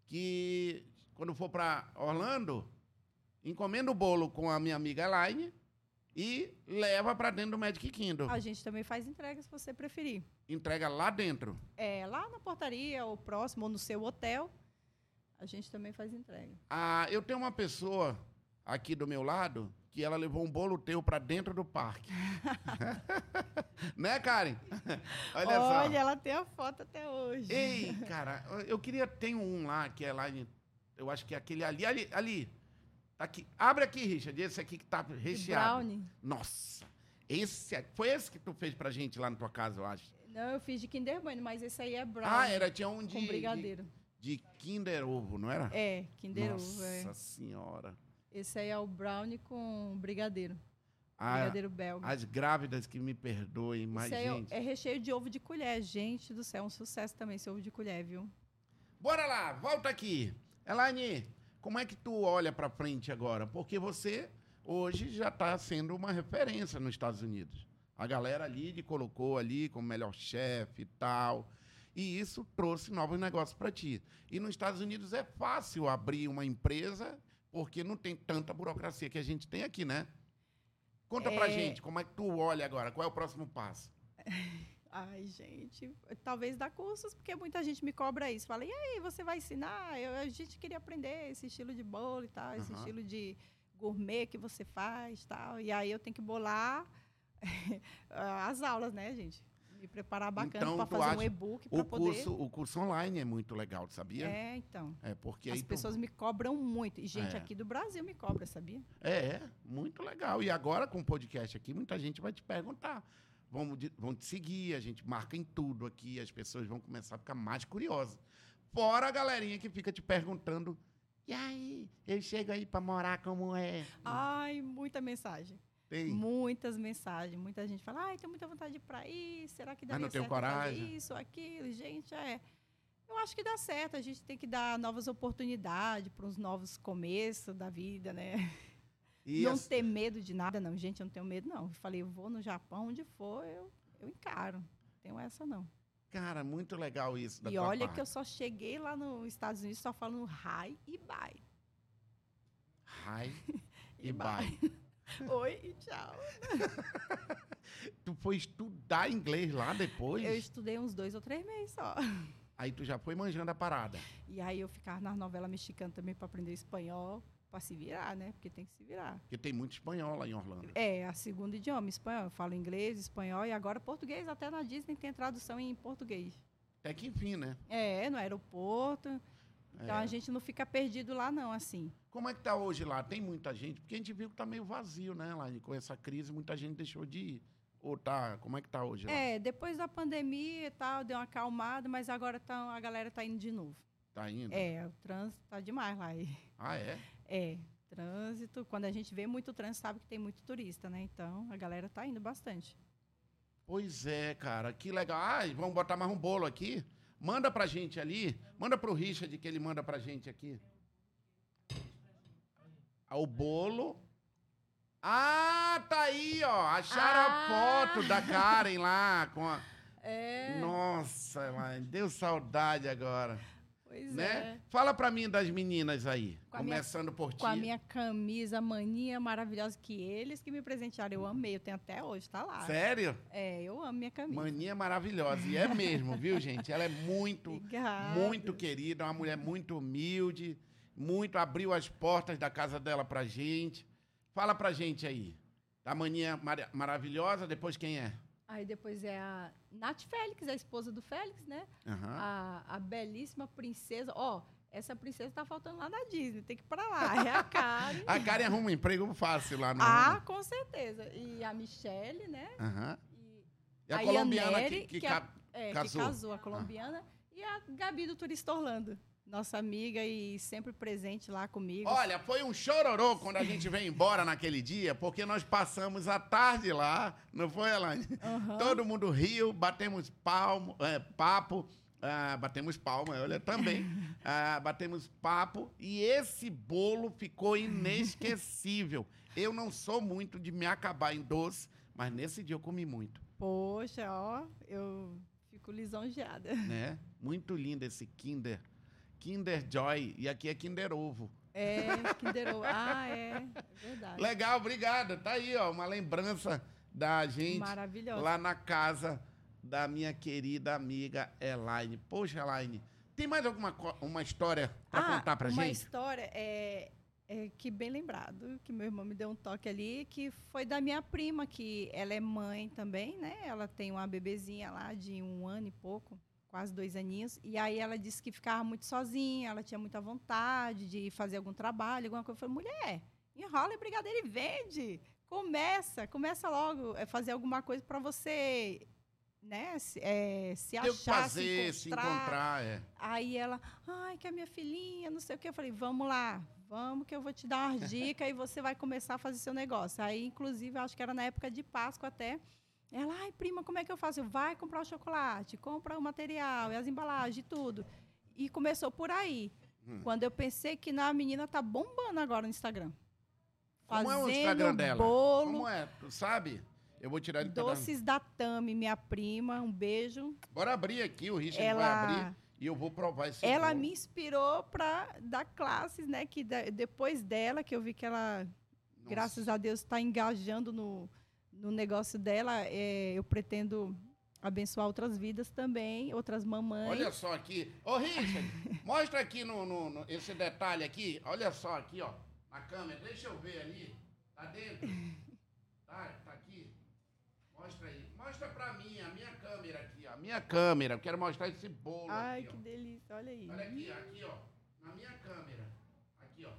[0.07, 2.65] que quando for para Orlando,
[3.45, 5.53] encomenda o bolo com a minha amiga Elaine
[6.21, 8.29] e leva para dentro do Magic Kingdom.
[8.29, 10.23] A gente também faz entrega se você preferir.
[10.47, 11.59] Entrega lá dentro.
[11.79, 14.51] É, lá na portaria, ou próximo, ou no seu hotel,
[15.39, 16.53] a gente também faz entrega.
[16.69, 18.21] Ah, eu tenho uma pessoa
[18.67, 22.13] aqui do meu lado que ela levou um bolo teu para dentro do parque.
[23.97, 24.57] né, Karen?
[25.35, 25.93] Olha, Olha, só.
[25.95, 27.51] ela tem a foto até hoje.
[27.51, 30.47] Ei, cara, eu queria tem um lá que é lá em,
[30.99, 32.60] eu acho que é aquele ali, ali, ali.
[33.21, 33.47] Tá aqui.
[33.59, 35.85] Abre aqui, Richard, esse aqui que tá recheado.
[35.85, 36.03] brownie.
[36.23, 36.87] Nossa.
[37.29, 40.11] Esse é- foi esse que tu fez pra gente lá na tua casa, eu acho.
[40.31, 42.33] Não, eu fiz de Kinder Bueno, mas esse aí é brownie.
[42.35, 43.87] Ah, era tinha um de com brigadeiro.
[44.19, 45.69] De, de Kinder Ovo, não era?
[45.71, 46.83] É, Kinder Nossa Ovo.
[46.83, 47.13] É.
[47.13, 47.95] senhora.
[48.33, 50.59] Esse aí é o brownie com brigadeiro.
[51.19, 52.07] Ah, brigadeiro belga.
[52.07, 54.51] as grávidas que me perdoem, mas é- gente.
[54.51, 55.83] é recheio de ovo de colher.
[55.83, 58.27] Gente do céu, um sucesso também esse ovo de colher, viu?
[58.99, 60.33] Bora lá, volta aqui.
[60.67, 61.27] Elaine,
[61.61, 63.47] Como é que tu olha para frente agora?
[63.47, 64.31] Porque você
[64.65, 67.67] hoje já está sendo uma referência nos Estados Unidos.
[67.99, 71.51] A galera ali te colocou ali como melhor chefe e tal.
[71.95, 74.03] E isso trouxe novos negócios para ti.
[74.31, 77.19] E nos Estados Unidos é fácil abrir uma empresa
[77.51, 80.07] porque não tem tanta burocracia que a gente tem aqui, né?
[81.09, 81.37] Conta é...
[81.37, 82.91] pra gente, como é que tu olha agora?
[82.91, 83.91] Qual é o próximo passo?
[84.93, 88.47] Ai, gente, talvez dar cursos, porque muita gente me cobra isso.
[88.47, 90.01] Fala, e aí, você vai ensinar?
[90.01, 93.37] Eu, a gente queria aprender esse estilo de bolo e tal, esse estilo de
[93.79, 95.61] gourmet que você faz tal.
[95.61, 96.85] E aí eu tenho que bolar
[98.11, 99.43] as aulas, né, gente?
[99.81, 102.13] Me preparar bacana então, para fazer um e-book para poder.
[102.13, 104.29] Curso, o curso online é muito legal, sabia?
[104.29, 104.95] É, então.
[105.03, 106.01] É porque as pessoas tu...
[106.01, 107.39] me cobram muito e gente é.
[107.39, 108.83] aqui do Brasil me cobra, sabia?
[109.01, 110.43] É, muito legal.
[110.43, 113.03] E agora com o podcast aqui, muita gente vai te perguntar
[113.51, 117.19] vão, vão te seguir, a gente marca em tudo aqui, as pessoas vão começar a
[117.19, 118.19] ficar mais curiosas.
[118.73, 120.79] Fora a galerinha que fica te perguntando,
[121.27, 123.87] e aí, eu chego aí para morar como é?
[124.05, 125.59] Ai, muita mensagem.
[125.89, 126.07] Tem.
[126.09, 129.85] Muitas mensagens, muita gente fala, ai, tenho muita vontade de ir para aí, será que
[129.85, 130.97] dá Mas não tenho coragem.
[130.97, 132.41] isso, aquilo, gente, é.
[133.09, 136.77] Eu acho que dá certo, a gente tem que dar novas oportunidades para os novos
[136.77, 138.37] começos da vida, né?
[139.25, 139.67] E não as...
[139.67, 140.77] ter medo de nada, não.
[140.77, 141.65] Gente, eu não tenho medo, não.
[141.65, 144.59] Eu falei, eu vou no Japão, onde for, eu, eu encaro.
[144.59, 145.69] Não tenho essa, não.
[146.11, 147.41] Cara, muito legal isso.
[147.49, 147.95] e olha parte.
[147.95, 151.43] que eu só cheguei lá nos Estados Unidos só falando hi e bye.
[153.07, 153.33] Hi
[154.01, 154.59] e bye.
[155.29, 156.15] Oi e tchau.
[158.05, 160.25] tu foi estudar inglês lá depois?
[160.25, 161.95] Eu estudei uns dois ou três meses só.
[162.59, 163.99] Aí tu já foi manjando a parada.
[164.29, 168.33] E aí eu ficava nas novelas mexicanas também para aprender espanhol para se virar, né?
[168.33, 169.19] Porque tem que se virar.
[169.21, 170.71] Porque tem muito espanhol lá em Orlando.
[170.75, 172.25] É, a segunda idioma, espanhol.
[172.25, 174.29] Eu falo inglês, espanhol e agora português.
[174.29, 176.41] Até na Disney tem tradução em português.
[176.83, 177.57] É que enfim, né?
[177.69, 179.21] É, no aeroporto.
[179.75, 179.99] Então é.
[179.99, 181.93] a gente não fica perdido lá, não, assim.
[182.11, 183.03] Como é que tá hoje lá?
[183.03, 183.81] Tem muita gente?
[183.81, 185.35] Porque a gente viu que tá meio vazio, né?
[185.35, 187.43] Lá com essa crise, muita gente deixou de ir.
[187.83, 189.13] Ou tá, como é que tá hoje lá?
[189.13, 193.25] É, depois da pandemia e tal, deu uma acalmada, mas agora tá, a galera tá
[193.25, 193.75] indo de novo.
[194.13, 194.53] Tá indo?
[194.53, 196.09] É, o trânsito tá demais lá.
[196.59, 196.99] Ah, é?
[197.31, 197.57] É,
[197.89, 198.65] trânsito.
[198.65, 201.01] Quando a gente vê muito trânsito, sabe que tem muito turista, né?
[201.01, 202.77] Então, a galera tá indo bastante.
[203.65, 205.17] Pois é, cara, que legal.
[205.17, 206.85] Ah, vamos botar mais um bolo aqui.
[207.21, 208.37] Manda pra gente ali.
[208.59, 210.61] Manda pro Richard que ele manda pra gente aqui.
[213.09, 213.97] Ah, o bolo.
[215.01, 216.67] Ah, tá aí, ó.
[216.67, 217.87] Acharam ah.
[217.87, 219.61] a foto da Karen lá com a.
[220.03, 220.59] É.
[220.59, 223.39] Nossa, mãe, deu saudade agora.
[223.91, 224.25] Pois né?
[224.25, 224.61] é.
[224.71, 227.41] Fala para mim das meninas aí, com começando minha, por ti.
[227.41, 231.13] Com a minha camisa maninha maravilhosa que eles que me presentearam.
[231.13, 232.61] Eu amei, eu tenho até hoje, tá lá.
[232.67, 233.19] Sério?
[233.33, 234.41] É, eu amo minha camisa.
[234.41, 235.45] Maninha maravilhosa.
[235.45, 236.71] E é mesmo, viu, gente?
[236.71, 238.15] Ela é muito, Obrigada.
[238.21, 240.57] muito querida, uma mulher muito humilde,
[240.97, 243.85] muito abriu as portas da casa dela pra gente.
[244.33, 245.37] Fala pra gente aí.
[245.85, 248.13] A maninha mar maravilhosa, depois quem é?
[248.51, 251.69] Aí depois é a Nath Félix, a esposa do Félix, né?
[251.87, 251.95] Uhum.
[252.03, 254.13] A, a belíssima princesa.
[254.17, 254.43] Ó, oh,
[254.73, 257.15] essa princesa tá faltando lá na Disney, tem que ir pra lá.
[257.25, 258.03] É a Karen.
[258.05, 259.81] a Karen arruma um emprego fácil lá no.
[259.81, 261.09] Ah, com certeza.
[261.15, 262.51] E a Michelle, né?
[262.59, 262.97] Uhum.
[263.13, 263.45] E,
[263.89, 266.01] e a, a colombiana que, que, que, a, é, casou.
[266.01, 267.05] que casou, a colombiana.
[267.07, 267.21] Ah.
[267.33, 268.99] E a Gabi do Turista Orlando
[269.31, 271.89] nossa amiga e sempre presente lá comigo.
[271.89, 276.19] Olha, foi um chororô quando a gente veio embora naquele dia, porque nós passamos a
[276.19, 278.07] tarde lá, não foi, Elaine?
[278.23, 278.59] Uhum.
[278.59, 281.69] Todo mundo riu, batemos palmo, é, papo,
[282.03, 283.87] ah, batemos palma, olha, também.
[284.25, 289.07] Ah, batemos papo e esse bolo ficou inesquecível.
[289.37, 293.21] Eu não sou muito de me acabar em doce, mas nesse dia eu comi muito.
[293.39, 295.17] Poxa, ó, eu
[295.51, 296.53] fico lisonjeada.
[296.53, 296.99] Né?
[297.21, 298.61] Muito lindo esse Kinder
[299.21, 301.31] Kinder Joy e aqui é Kinder Ovo.
[301.53, 302.65] É, Kinder Ovo.
[302.65, 303.47] Ah, é, é
[303.87, 304.21] verdade.
[304.21, 305.19] Legal, obrigado.
[305.19, 306.63] Tá aí, ó, uma lembrança
[306.93, 307.63] da gente
[308.21, 309.23] lá na casa
[309.63, 311.99] da minha querida amiga Elaine.
[312.09, 312.83] Poxa, Elaine,
[313.15, 315.67] tem mais alguma uma história para ah, contar pra uma gente?
[315.67, 316.91] Uma história é,
[317.29, 320.81] é, que bem lembrado, que meu irmão me deu um toque ali, que foi da
[320.81, 323.37] minha prima, que ela é mãe também, né?
[323.45, 326.19] Ela tem uma bebezinha lá de um ano e pouco
[326.51, 327.39] quase dois aninhos.
[327.43, 331.53] E aí ela disse que ficava muito sozinha, ela tinha muita vontade de fazer algum
[331.53, 332.37] trabalho, alguma coisa.
[332.37, 333.03] Eu falei, mulher,
[333.35, 335.01] enrola em brigadeiro e vende.
[335.29, 338.87] Começa, começa logo a fazer alguma coisa para você
[339.43, 342.05] né, se, é, se achar, fazer, se encontrar.
[342.05, 342.65] se encontrar.
[342.65, 342.83] É.
[342.99, 345.49] Aí ela, ai, que a minha filhinha, não sei o que.
[345.49, 348.75] Eu falei, vamos lá, vamos que eu vou te dar umas dicas e você vai
[348.75, 350.03] começar a fazer seu negócio.
[350.03, 352.39] Aí, inclusive, acho que era na época de Páscoa até,
[352.93, 354.23] ela, ai, prima, como é que eu faço?
[354.25, 357.87] Vai comprar o chocolate, compra o material, as embalagens, tudo.
[358.37, 359.53] E começou por aí.
[359.87, 360.01] Hum.
[360.03, 362.93] Quando eu pensei que não, a menina tá bombando agora no Instagram.
[363.87, 365.03] Como é o Instagram dela?
[365.03, 365.87] bolo, Como é?
[365.99, 366.63] Tu sabe?
[367.01, 367.63] Eu vou tirar de cada...
[367.63, 370.37] doces da Tami, minha prima, um beijo.
[370.53, 373.81] Bora abrir aqui, o Richard Ela- vai abrir e eu vou provar esse Ela bolo.
[373.81, 376.27] me inspirou para dar classes, né?
[376.27, 379.09] Que depois dela, que eu vi que ela, Nossa.
[379.09, 381.09] graças a Deus, está engajando no,
[381.61, 383.97] no negócio dela, é, eu pretendo
[384.43, 386.91] abençoar outras vidas também, outras mamães.
[386.91, 387.75] Olha só aqui.
[387.85, 388.29] Ô, Richard,
[388.85, 391.21] mostra aqui no, no- no- esse detalhe aqui.
[391.25, 392.13] Olha só aqui, ó.
[392.51, 392.99] Na câmera.
[393.01, 393.95] Deixa eu ver ali.
[394.35, 394.89] Tá dentro?
[395.87, 396.71] Tá, tá aqui?
[397.57, 398.07] Mostra aí.
[398.17, 400.13] Mostra pra mim, a minha câmera aqui, ó.
[400.13, 400.95] A minha câmera.
[400.95, 402.61] Eu quero mostrar esse bolo Ai, aqui, que ó.
[402.61, 403.49] delícia, olha aí.
[403.51, 404.35] Olha aqui, aqui, ó.
[404.83, 405.67] Na minha câmera.
[406.23, 406.53] Aqui, ó.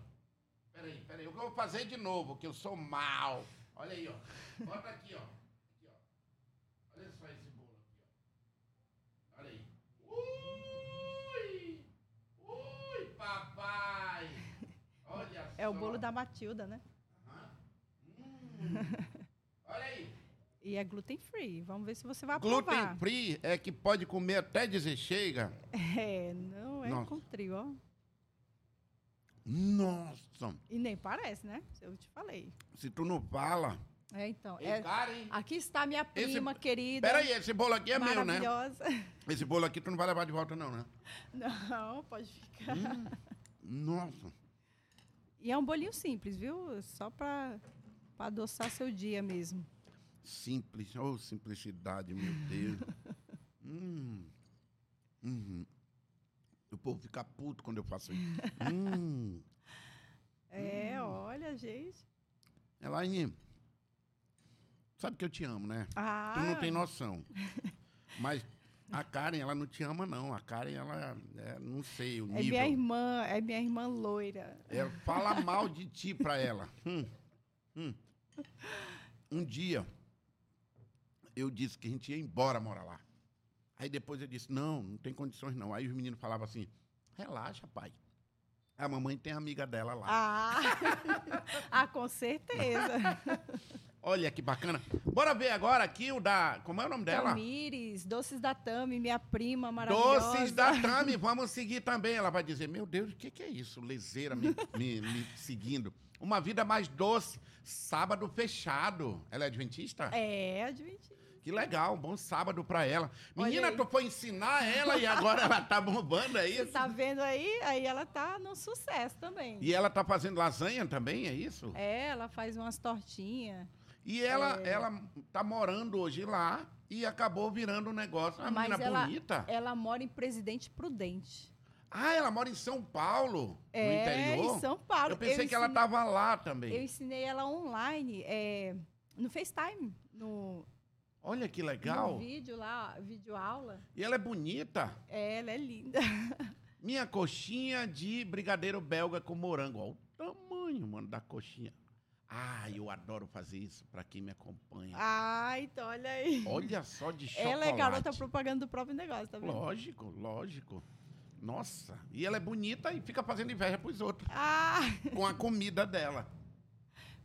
[0.72, 1.26] Peraí, peraí.
[1.26, 3.44] Eu vou fazer de novo, que eu sou mal.
[3.76, 4.14] Olha aí, ó.
[4.66, 5.18] Bota aqui, ó.
[5.20, 6.98] Aqui, ó.
[6.98, 7.94] Olha só esse bolo aqui,
[9.36, 9.40] ó.
[9.42, 9.66] Olha aí.
[10.08, 11.80] Ui!
[12.48, 14.30] Ui, papai!
[15.08, 15.80] Olha É o só.
[15.80, 16.82] bolo da Matilda, né?
[17.28, 17.50] Aham.
[18.20, 18.74] Hum.
[19.66, 20.14] Olha aí.
[20.64, 21.62] E é gluten free.
[21.62, 22.98] Vamos ver se você vai Gluten aprovar.
[23.00, 25.52] free é que pode comer até dizer chega.
[25.98, 27.08] É, não é Nossa.
[27.10, 27.74] com trio, ó.
[29.46, 30.56] Nossa!
[30.70, 31.62] E nem parece, né?
[31.82, 32.54] Eu te falei.
[32.76, 33.78] Se tu não fala.
[34.14, 34.58] É, então.
[34.60, 34.84] É É,
[35.30, 37.08] aqui está minha Esse- prima querida.
[37.08, 38.40] Peraí, esse bolo aqui é meu, né?
[38.40, 38.84] maravilhosa.
[39.28, 40.86] Esse bolo aqui tu não vai levar de volta, não, né?
[41.34, 42.76] Não, pode ficar.
[42.76, 43.06] Hum,
[43.64, 44.34] nossa.
[45.40, 46.82] E é um bolinho simples, viu?
[46.82, 47.58] Só para
[48.20, 49.66] adoçar seu dia mesmo.
[50.24, 50.94] Simples.
[50.96, 52.80] Oh, simplicidade, meu Deus.
[53.66, 54.26] hum.
[55.24, 55.66] Uhum.
[56.72, 58.42] O povo fica puto quando eu faço isso.
[58.72, 59.42] hum.
[60.50, 62.06] É, olha, gente.
[62.82, 63.34] Elaine,
[64.98, 65.88] sabe que eu te amo, né?
[65.96, 67.24] Ah, Tu não tem noção.
[68.20, 68.44] Mas
[68.92, 70.34] a Karen, ela não te ama, não.
[70.34, 72.50] A Karen, ela, é, não sei, o é nível.
[72.52, 74.58] minha irmã, é minha irmã loira.
[74.70, 76.68] É, fala mal de ti pra ela.
[76.86, 77.06] Hum,
[77.76, 77.94] hum.
[79.32, 79.86] Um dia,
[81.36, 83.00] eu disse que a gente ia embora morar lá.
[83.82, 85.74] Aí depois eu disse, não, não tem condições não.
[85.74, 86.68] Aí os meninos falavam assim,
[87.18, 87.92] relaxa, pai.
[88.78, 90.06] A mamãe tem amiga dela lá.
[90.08, 90.62] Ah,
[91.72, 93.20] ah com certeza.
[94.04, 94.80] Olha que bacana.
[95.04, 96.62] Bora ver agora aqui o da...
[96.64, 97.30] Como é o nome dela?
[97.30, 100.28] Tamires, Doces da Tami, minha prima maravilhosa.
[100.32, 102.14] Doces da Tami, vamos seguir também.
[102.14, 103.82] Ela vai dizer, meu Deus, o que, que é isso?
[103.82, 105.92] Lezeira me, me- me seguindo.
[106.20, 107.40] Uma vida mais doce.
[107.64, 109.26] Sábado fechado.
[109.32, 110.04] Ela é adventista?
[110.14, 111.21] É, admiti.
[111.44, 113.10] Que legal, um bom sábado pra ela.
[113.36, 113.76] Menina, aí.
[113.76, 116.72] tu foi ensinar ela e agora ela tá bombando é Você isso?
[116.72, 117.62] tá vendo aí?
[117.64, 119.58] Aí ela tá no sucesso também.
[119.60, 121.72] E ela tá fazendo lasanha também, é isso?
[121.74, 123.68] É, ela faz umas tortinhas.
[124.06, 124.70] E ela, É.
[124.70, 128.40] ela tá morando hoje lá e acabou virando um negócio.
[128.42, 129.46] Uma Mas menina ela- bonita.
[129.48, 131.52] Ela mora em Presidente Prudente.
[131.90, 134.56] Ah, ela mora em São Paulo, no é, interior?
[134.56, 135.12] em São Paulo.
[135.14, 136.72] Eu pensei que ela tava lá também.
[136.74, 138.76] Eu ensinei ela online, é,
[139.18, 140.66] no FaceTime, no,
[141.24, 142.18] Olha que no legal.
[142.18, 143.82] vídeo lá, vídeo aula.
[143.96, 144.96] E ela é bonita.
[145.08, 146.00] É, ela é linda.
[146.82, 149.80] Minha coxinha de brigadeiro belga com morango.
[149.80, 151.72] Olha o tamanho, mano, da coxinha.
[152.28, 154.96] Ah, eu adoro fazer isso pra quem me acompanha.
[154.98, 156.44] Ah, então olha aí.
[156.48, 157.54] Olha só de chocolate.
[157.54, 159.52] Ela é garota propaganda do próprio negócio, tá vendo?
[159.52, 160.82] Lógico, lógico.
[161.40, 164.80] Nossa, e ela é bonita e fica fazendo inveja pros outros Ah,
[165.14, 166.26] com a comida dela.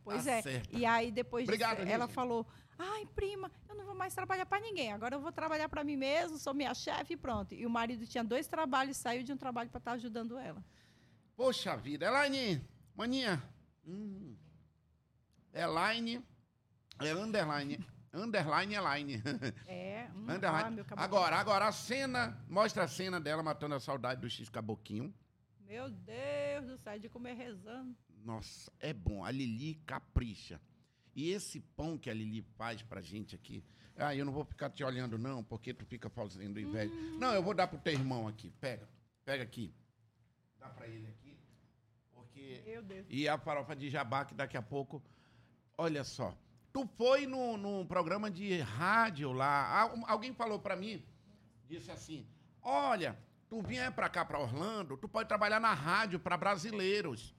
[0.03, 0.63] pois Tá é.
[0.73, 2.09] E aí depois disso, Obrigado, ela Lígia.
[2.15, 2.47] falou:
[2.79, 4.93] "Ai, prima, eu não vou mais trabalhar pra ninguém.
[4.93, 7.55] Agora eu vou trabalhar pra mim mesmo, sou minha chefe e pronto".
[7.55, 10.63] E o marido tinha dois trabalhos, saiu de um trabalho pra estar ajudando ela.
[11.37, 12.63] Poxa vida, Elaine,
[12.95, 13.43] maninha.
[13.87, 14.35] Hum.
[15.53, 16.23] Elaine,
[16.99, 17.79] é underline,
[18.13, 19.23] underline, Elaine.
[19.67, 20.81] É, hum, underline.
[20.91, 25.15] ah, agora, agora a cena, mostra a cena dela matando a saudade do X Caboquinho.
[25.61, 27.95] Meu Deus do céu, de comer rezando.
[28.25, 29.25] Nossa, é bom.
[29.25, 30.61] A Lili capricha.
[31.17, 33.65] E esse pão que a Lili faz pra gente aqui.
[33.97, 36.93] Ah, eu não vou ficar te olhando, não, porque tu fica fazendo inveja.
[37.19, 38.53] Não, eu vou dar pro teu irmão aqui.
[38.61, 38.87] Pega.
[39.25, 39.73] Pega aqui.
[40.61, 41.35] Dá pra ele aqui.
[42.13, 42.63] Porque.
[42.67, 43.07] Meu Deus.
[43.09, 45.03] E a farofa de jabá, que daqui a pouco.
[45.79, 46.37] Olha só.
[46.71, 49.91] Tu foi no, num programa de rádio lá.
[50.07, 51.03] Alguém falou pra mim,
[51.67, 52.27] disse assim:
[52.61, 57.35] Olha, tu vier pra cá, pra Orlando, tu pode trabalhar na rádio pra brasileiros.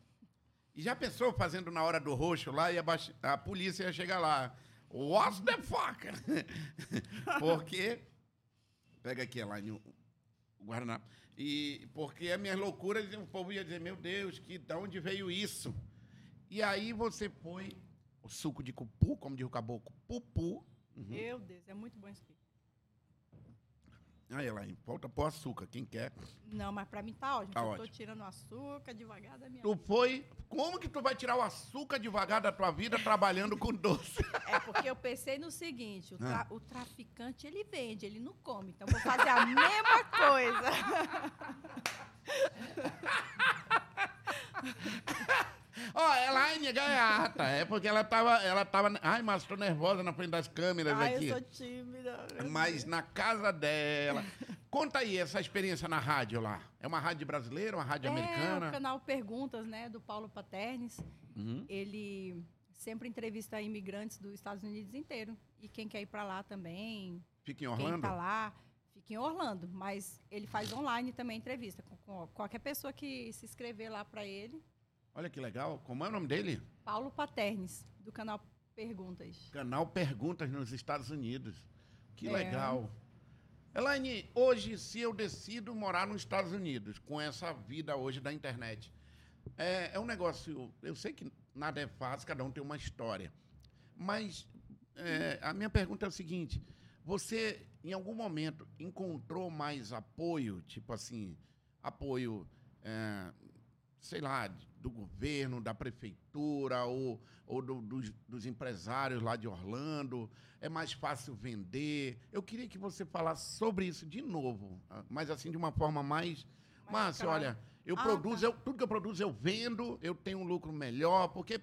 [0.78, 4.56] E já pensou fazendo na hora do roxo lá e a, polícia ia chegar lá.
[4.92, 6.06] What's the fuck?
[7.40, 8.00] porque.
[9.02, 9.82] Pega aqui, Elaine, o
[10.62, 11.02] Guaraná.
[11.36, 15.32] E porque as minhas loucuras, o povo ia dizer, meu Deus, que de onde veio
[15.32, 15.74] isso?
[16.48, 17.76] E aí você foi
[18.22, 20.64] o suco de cupu, como diz o caboclo, pupu.
[20.96, 21.06] Uhum.
[21.08, 22.37] Meu Deus, é muito bom isso aqui.
[24.30, 26.12] Aí, Elaine, volta pro açúcar, quem quer.
[26.52, 27.54] Não, mas pra mim tá ótimo.
[27.54, 27.88] Tá eu tô ótimo.
[27.88, 30.26] tirando o açúcar devagar da minha Tu foi.
[30.50, 34.22] Como que tu vai tirar o açúcar devagar da tua vida trabalhando com doce?
[34.48, 36.44] É porque eu pensei no seguinte, o, Ah.
[36.44, 38.72] tra- o traficante ele vende, ele não come.
[38.72, 40.72] Então vou fazer a mesma coisa.
[45.94, 47.44] Ó, Elaine é gaiata.
[47.44, 48.36] É porque ela tava.
[48.44, 48.98] Ela tava.
[49.02, 51.28] Ai, mas tô nervosa na frente das câmeras Ai, aqui.
[51.28, 52.28] eu sou tímida.
[52.50, 54.24] Mas na casa dela.
[54.70, 56.62] Conta aí essa experiência na rádio lá.
[56.80, 58.70] É uma rádio brasileira, uma rádio É, americana?
[58.70, 61.00] o canal Perguntas, né, do Paulo Paternes.
[61.36, 61.66] Uhum.
[61.70, 65.36] Ele sempre entrevista imigrantes dos Estados Unidos inteiro.
[65.60, 68.02] E quem quer ir para lá também, Fica em quem Orlando?
[68.02, 68.54] tá lá,
[68.94, 69.68] fica em Orlando.
[69.70, 74.26] Mas ele faz online também entrevista com, com qualquer pessoa que se inscrever lá para
[74.26, 74.62] ele.
[75.18, 75.80] Olha que legal.
[75.80, 76.62] Como é o nome dele?
[76.86, 78.40] Paulo Paternes, do canal
[78.76, 79.50] Perguntas.
[79.52, 81.66] Canal Perguntas nos Estados Unidos.
[82.16, 82.32] Que É.
[82.32, 82.88] legal.
[83.74, 88.94] Elaine, hoje, se eu decido morar nos Estados Unidos, com essa vida hoje da internet,
[89.58, 90.72] é, é um negócio.
[90.84, 93.34] Eu sei que nada é fácil, cada um tem uma história.
[93.96, 94.48] Mas
[94.96, 96.64] é, a minha pergunta é o seguinte:
[97.04, 101.36] você, em algum momento, encontrou mais apoio, tipo assim,
[101.82, 102.48] apoio,
[102.84, 103.32] é,
[104.00, 104.48] sei lá,
[104.82, 110.30] do governo, da prefeitura ou, ou do- dos, dos empresários lá de Orlando?
[110.60, 112.20] É mais fácil vender?
[112.32, 116.02] Eu queria que você falasse sobre isso de novo, ah, mas assim, de uma forma
[116.02, 116.46] mais.
[116.86, 118.48] Mais Márcio, olha, eu Ah, produzo, tá.
[118.48, 121.60] eu- tudo que eu produzo eu vendo, eu tenho um lucro melhor, porque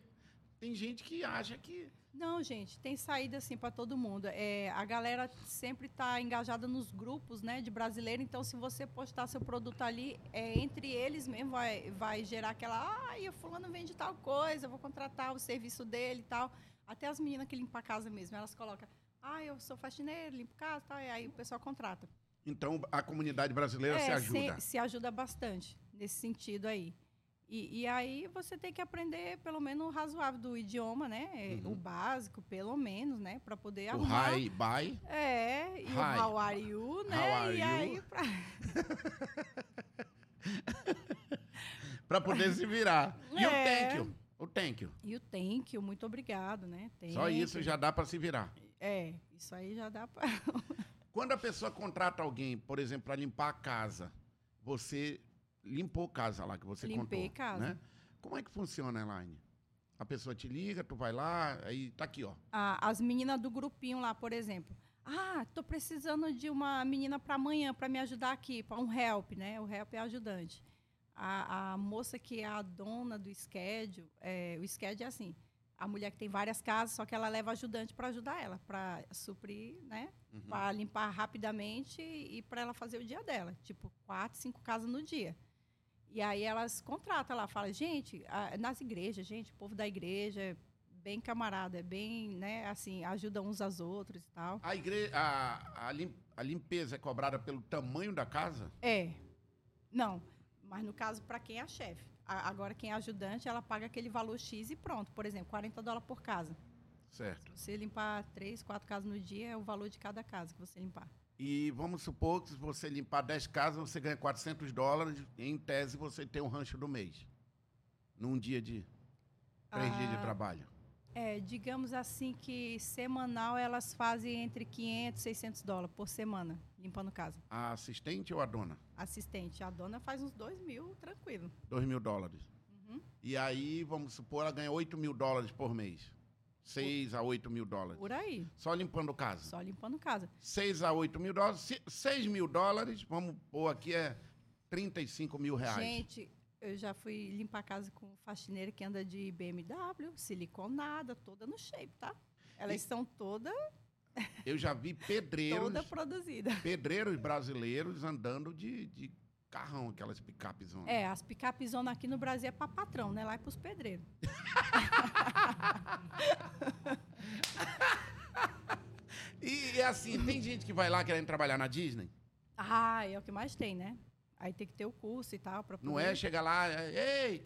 [0.60, 1.88] tem gente que acha que.
[2.14, 4.26] Não, gente, tem saída assim para todo mundo.
[4.26, 8.22] É, a galera sempre está engajada nos grupos, né, de brasileiro.
[8.22, 12.76] Então, se você postar seu produto ali, é, entre eles mesmo vai, vai gerar aquela,
[12.76, 16.50] ah, o fulano vende tal coisa, eu vou contratar o serviço dele e tal.
[16.86, 18.88] Até as meninas que limpam a casa mesmo, elas colocam,
[19.20, 22.08] ah, eu sou faxineira, limpo casa, tal, e aí o pessoal contrata.
[22.46, 24.60] Então a comunidade brasileira se É, ajuda.
[24.60, 26.94] Se, ajuda bastante nesse sentido aí.
[27.48, 31.28] E, e aí você tem que aprender pelo menos o razoável do idioma, né?
[31.34, 31.72] É, Uhum.
[31.72, 33.40] O básico, pelo menos, né?
[33.44, 34.32] Para poder O arrumar.
[34.38, 35.00] hi, bye.
[35.08, 35.92] É, e Hi.
[36.18, 37.16] o how are you, né?
[37.16, 37.66] How are e you?
[37.66, 38.22] aí pra...
[42.08, 43.18] Pra poder se virar.
[43.32, 43.64] E o É.
[43.88, 44.14] thank you?
[44.38, 44.90] O thank you.
[45.02, 46.90] E o thank you, muito obrigado, né?
[47.12, 47.64] Só Thank isso you.
[47.64, 48.52] já dá pra se virar.
[48.78, 50.26] É, isso aí já dá para
[51.12, 54.12] Quando a pessoa contrata alguém, por exemplo, para limpar a casa,
[54.62, 55.20] você
[55.64, 57.60] limpou casa lá que você Limpei contou, casa.
[57.60, 57.78] né?
[58.20, 59.38] Como é que funciona, Elaine?
[59.98, 62.34] A pessoa te liga, tu vai lá, aí tá aqui, ó.
[62.50, 64.76] Ah, as meninas do grupinho lá, por exemplo.
[65.04, 69.32] Ah, tô precisando de uma menina para amanhã para me ajudar aqui, para um help,
[69.32, 69.60] né?
[69.60, 70.64] O help é ajudante.
[71.14, 75.34] A, a moça que é a dona do schedule, é, o schedule é assim,
[75.76, 79.04] a mulher que tem várias casas, só que ela leva ajudante para ajudar ela, para
[79.12, 80.12] suprir, né?
[80.32, 80.40] Uhum.
[80.48, 85.02] Para limpar rapidamente e para ela fazer o dia dela, tipo quatro, cinco casas no
[85.02, 85.36] dia.
[86.14, 88.24] E aí elas contratam lá, falam, gente,
[88.60, 90.56] nas igrejas, gente, o povo da igreja é
[91.02, 94.60] bem camarada, é bem, né, assim, ajuda uns aos outros e tal.
[94.62, 95.10] A, igre...
[95.12, 98.70] a, a, lim- a limpeza é cobrada pelo tamanho da casa?
[98.80, 99.10] É.
[99.90, 100.22] Não,
[100.62, 102.04] mas no caso, para quem é a chefe.
[102.24, 105.10] Agora, quem é ajudante, ela paga aquele valor X e pronto.
[105.12, 106.56] Por exemplo, 40 dólares por casa.
[107.10, 107.50] Certo.
[107.54, 110.60] Se você limpar três, quatro casas no dia, é o valor de cada casa que
[110.60, 111.06] você limpar.
[111.38, 115.26] E vamos supor que se você limpar 10 casas, você ganha 400 dólares.
[115.36, 117.26] Em tese, você tem um rancho do mês.
[118.18, 118.84] Num dia de...
[119.70, 120.66] Três dias de Ah, trabalho.
[121.16, 127.10] É, digamos assim que semanal elas fazem entre 500 e 600 dólares por semana, limpando
[127.10, 127.42] casa.
[127.50, 128.78] A assistente ou a dona?
[128.96, 131.50] Assistente, a dona faz uns 2 mil, tranquilo.
[131.68, 132.40] 2 mil dólares.
[132.88, 133.00] Uhum.
[133.22, 136.12] E aí, vamos supor, ela ganha 8 mil dólares por mês.
[136.64, 137.98] 6 a 8 mil dólares.
[137.98, 139.44] Por aí, Só limpando casa.
[139.44, 140.28] só limpando casa.
[140.40, 141.60] 6 a 8 mil dólares.
[141.60, 144.16] Se- 6 mil dólares, vamos pôr aqui, é
[144.70, 145.76] 35 mil reais.
[145.76, 151.46] Gente, eu já fui limpar a casa com faxineira que anda de BMW, siliconada, toda
[151.46, 152.14] no shape, tá?
[152.56, 153.50] Elas E- são toda,
[154.46, 156.54] Eu já vi pedreiros, toda produzida.
[156.62, 159.12] pedreiros brasileiros andando de, de
[159.54, 160.74] carrão, aquelas picapes.
[160.84, 163.24] É, as picapes zona aqui no Brasil é para patrão, né?
[163.24, 164.04] Lá é para os pedreiros.
[169.40, 172.10] E, e assim, tem gente que vai lá querendo trabalhar na Disney?
[172.56, 173.98] Ah, é o que mais tem, né?
[174.38, 177.42] Aí tem que ter o curso e tal para Não é chegar lá, ei,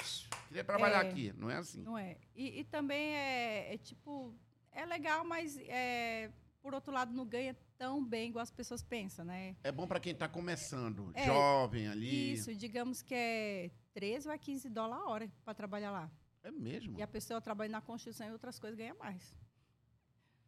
[0.47, 1.09] queria trabalhar É.
[1.09, 1.35] aqui.
[1.37, 1.83] Não é assim.
[1.83, 2.17] Não é.
[2.37, 4.33] E, e também é, é tipo,
[4.71, 6.31] é legal, mas é,
[6.61, 9.57] por outro lado não ganha tão bem igual as pessoas pensam, né?
[9.63, 12.33] É bom para quem está começando, É, jovem ali.
[12.33, 16.11] Isso, digamos que é 13 ou é 15 dólares a hora para trabalhar lá.
[16.43, 16.99] É mesmo?
[16.99, 19.35] E a pessoa trabalha na construção e outras coisas ganha mais.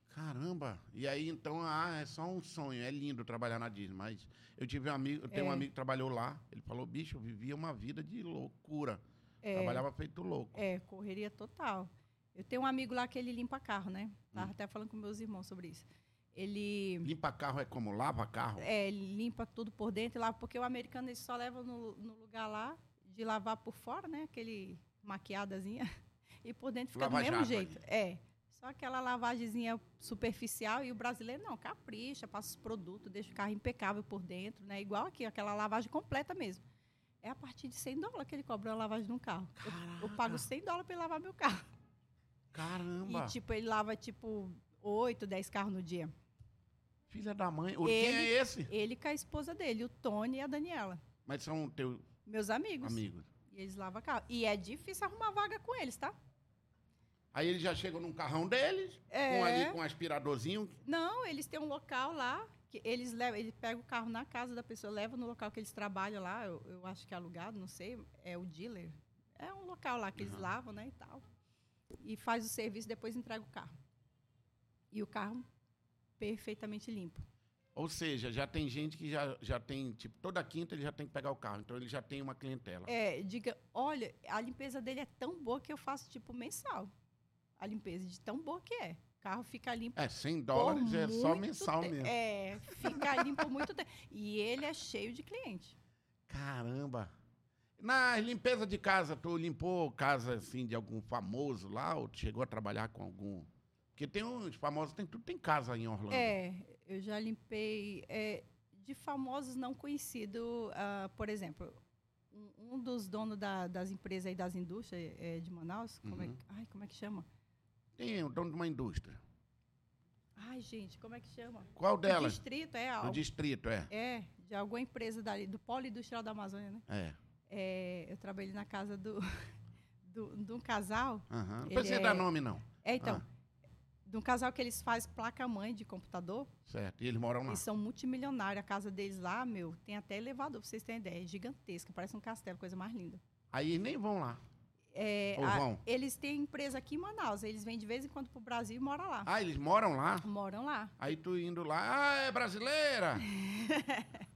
[0.08, 0.78] Caramba!
[0.92, 2.82] E aí, então, ah, é só um sonho.
[2.82, 5.52] É lindo trabalhar na Disney, mas eu tive um amigo, eu tenho um É.
[5.54, 6.38] amigo que trabalhou lá.
[6.50, 9.00] Ele falou, bicho, eu vivia uma vida de loucura.
[9.42, 10.50] É, Trabalhava feito louco.
[10.58, 11.88] é, correria total.
[12.34, 14.10] Eu tenho um amigo lá que ele limpa carro, né?
[14.32, 14.50] Tava Hum.
[14.50, 15.86] até falando com meus irmãos sobre isso.
[16.34, 18.60] Ele Limpa carro é como lava carro?
[18.60, 21.94] é, ele limpa tudo por dentro e lava, porque o americano ele só leva no,
[21.96, 24.22] no lugar lá de lavar por fora, né?
[24.24, 25.82] Aquele maquiadazinha.
[26.42, 27.76] E por dentro fica Lava do mesmo jeito.
[27.86, 28.16] É.
[28.58, 33.50] Só aquela lavagemzinha superficial e o brasileiro não, capricha, passa os produtos, deixa o carro
[33.50, 34.80] impecável por dentro, né?
[34.80, 36.64] Igual aqui, aquela lavagem completa mesmo.
[37.22, 39.46] É a partir de 100 dólares que ele cobra a lavagem de um carro.
[40.00, 41.62] Eu, eu pago 100 dólares para lavar meu carro.
[42.52, 43.24] Caramba!
[43.26, 44.50] E, tipo, ele lava, tipo,
[44.82, 46.08] 8, 10 carros no dia.
[47.08, 47.76] Filha da mãe.
[47.76, 48.66] O, Ele- Quem é esse?
[48.70, 51.00] Ele com a esposa dele, o Tony e a Daniela.
[51.26, 52.92] Mas são teus Meus amigos.
[52.92, 53.24] amigos.
[53.52, 54.24] E eles lavam carro.
[54.28, 56.14] E é difícil arrumar vaga com eles, tá?
[57.32, 59.38] Aí eles já chegam num carrão deles, É.
[59.38, 60.68] com ali com um aspiradorzinho.
[60.86, 64.54] Não, eles têm um local lá que eles levam, ele pega o carro na casa
[64.54, 67.58] da pessoa, leva no local que eles trabalham lá, eu, eu acho que é alugado,
[67.58, 68.90] não sei, é o dealer.
[69.36, 70.42] É um local lá que eles Aham.
[70.42, 71.20] lavam, né, e tal.
[72.00, 73.76] E faz o serviço, depois entrega o carro.
[74.92, 75.44] E o carro
[76.18, 77.22] perfeitamente limpo.
[77.74, 81.06] Ou seja, já tem gente que já, já tem, tipo, toda quinta ele já tem
[81.06, 81.60] que pegar o carro.
[81.60, 82.84] Então ele já tem uma clientela.
[82.88, 86.90] É, diga, olha, a limpeza dele é tão boa que eu faço tipo mensal.
[87.58, 88.96] A limpeza de tão boa que é.
[89.18, 92.06] O carro fica limpo É, 100 por dólares é só mensal mesmo.
[92.06, 93.90] É, fica limpo muito tempo.
[94.10, 95.78] E ele é cheio de cliente.
[96.26, 97.10] Caramba!
[97.80, 102.42] Na limpeza de casa, tu limpou casa assim de algum famoso lá ou tu chegou
[102.42, 103.44] a trabalhar com algum?
[103.90, 106.12] Porque tem uns famosos, tem tudo tem casa em Orlando.
[106.14, 106.54] É,
[106.86, 108.44] eu já limpei é,
[108.84, 111.72] de famosos não conhecidos, ah, por exemplo,
[112.32, 116.26] um, um dos donos da- das empresas aí das indústrias é, de Manaus, como, é,
[116.26, 116.34] Uhum.
[116.34, 117.24] que- ai, como é que chama?
[117.96, 119.18] Tem o dono de uma indústria.
[120.36, 121.66] Ai, gente, como é que chama?
[121.74, 122.32] Qual O delas?
[122.34, 123.86] distrito, é, O distrito, é.
[123.90, 126.82] é, de alguma empresa dali, do polo industrial da Amazônia, né?
[126.88, 127.14] É.
[127.50, 129.18] É, eu trabalhei na casa do,
[130.14, 131.20] do, de um casal.
[131.30, 131.60] Aham.
[131.62, 132.62] Não precisa é- dar nome, não.
[132.84, 133.68] É, então, Ah.
[134.06, 136.46] de um casal que eles fazem placa-mãe de computador.
[136.66, 137.02] Certo.
[137.02, 137.48] E eles moram lá.
[137.48, 138.60] Eles são multimilionários.
[138.60, 141.22] A casa deles lá, meu, tem até elevador, pra vocês terem ideia.
[141.22, 143.20] É gigantesca, parece um castelo, coisa mais linda.
[143.52, 144.38] Aí nem vão lá.
[144.92, 145.78] É, Ou a- vão?
[145.86, 147.42] eles têm empresa aqui em Manaus.
[147.44, 149.22] Eles vêm de vez em quando pro Brasil e moram lá.
[149.26, 150.16] Ah, eles moram lá?
[150.24, 150.90] Moram lá.
[150.98, 151.80] Aí tu indo lá,
[152.12, 153.16] ah, é brasileira?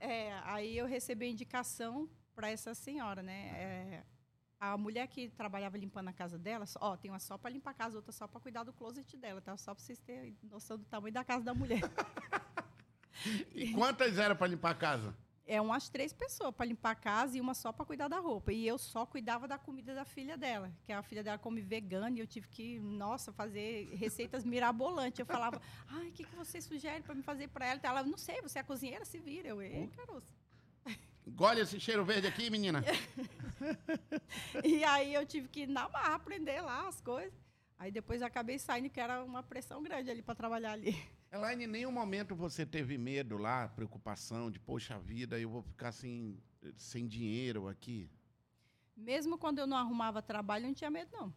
[0.00, 2.08] É, aí eu recebi a indicação
[2.38, 3.48] para essa senhora, né?
[3.56, 4.04] É,
[4.60, 7.74] a mulher que trabalhava limpando a casa dela, ó, tem uma só para limpar a
[7.74, 9.56] casa, outra só para cuidar do closet dela, tá?
[9.56, 11.80] Só para vocês terem noção do tamanho da casa da mulher.
[13.52, 15.12] E quantas eram pra limpar a casa?
[15.44, 18.52] É umas três pessoas para limpar a casa e uma só para cuidar da roupa.
[18.52, 22.16] E eu só cuidava da comida da filha dela, que a filha dela come vegana
[22.16, 25.18] e eu tive que, nossa, fazer receitas mirabolantes.
[25.18, 27.80] Eu falava, ai, o que, que você sugere para me fazer para ela?
[27.82, 29.48] Ela, não sei, você é cozinheira, se vira.
[29.48, 30.32] Eu, ei, caroço.
[31.28, 32.82] Engole esse cheiro verde aqui, menina.
[34.64, 37.32] E aí eu tive que ir na marra aprender lá as coisas.
[37.78, 40.96] Aí depois eu acabei saindo, que era uma pressão grande ali para trabalhar ali.
[41.30, 45.92] Elaine, em nenhum momento você teve medo lá, preocupação de, poxa vida, eu vou ficar
[45.92, 46.40] sem,
[46.76, 48.08] sem dinheiro aqui?
[48.96, 51.34] Mesmo quando eu não arrumava trabalho, eu não tinha medo, não.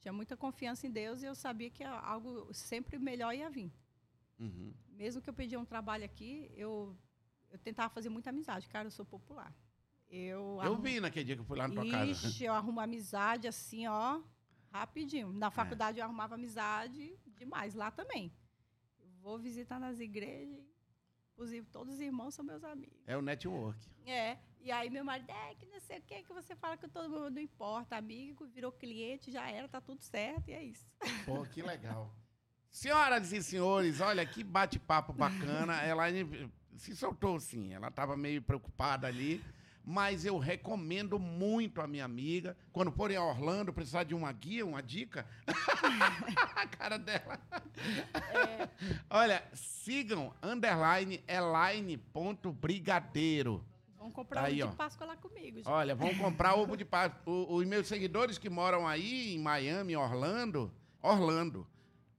[0.00, 3.72] Tinha muita confiança em Deus e eu sabia que algo sempre melhor ia vir.
[4.38, 4.72] Uhum.
[4.88, 6.96] Mesmo que eu pedia um trabalho aqui, eu,
[7.56, 8.68] eu tentava fazer muita amizade.
[8.68, 9.52] Cara, eu sou popular.
[10.08, 12.10] Eu, Eu arrumo- vi naquele dia que eu fui lá na tua casa.
[12.28, 14.20] Ixi, eu arrumo amizade assim, ó,
[14.70, 15.32] rapidinho.
[15.32, 18.32] Na faculdade eu arrumava amizade demais, lá também.
[19.00, 20.64] Eu vou visitar nas igrejas,
[21.32, 22.96] inclusive todos os irmãos são meus amigos.
[23.06, 23.80] É o network.
[24.06, 26.86] É, e aí meu marido, é que não sei o que, que você fala que
[26.88, 30.86] todo mundo não importa, amigo, virou cliente, já era, tá tudo certo, e é isso.
[31.24, 32.14] Pô, que legal.
[32.70, 35.74] Senhoras e senhores, olha que bate-papo bacana.
[35.82, 36.06] Ela
[36.78, 39.42] se soltou sim, ela estava meio preocupada ali.
[39.88, 42.56] Mas eu recomendo muito a minha amiga.
[42.72, 45.24] Quando forem a Orlando, precisar de uma guia, uma dica.
[46.56, 47.38] a cara dela.
[49.08, 53.64] Olha, sigam underline eline.brigadeiro.
[53.96, 54.68] Vão comprar Tá aí, de ó.
[54.72, 55.58] Páscoa lá comigo.
[55.58, 55.68] gente.
[55.68, 57.20] Olha, vão comprar ovo de Páscoa.
[57.24, 60.70] O- Os meus seguidores que moram aí em Miami, Orlando,
[61.02, 61.66] Orlando,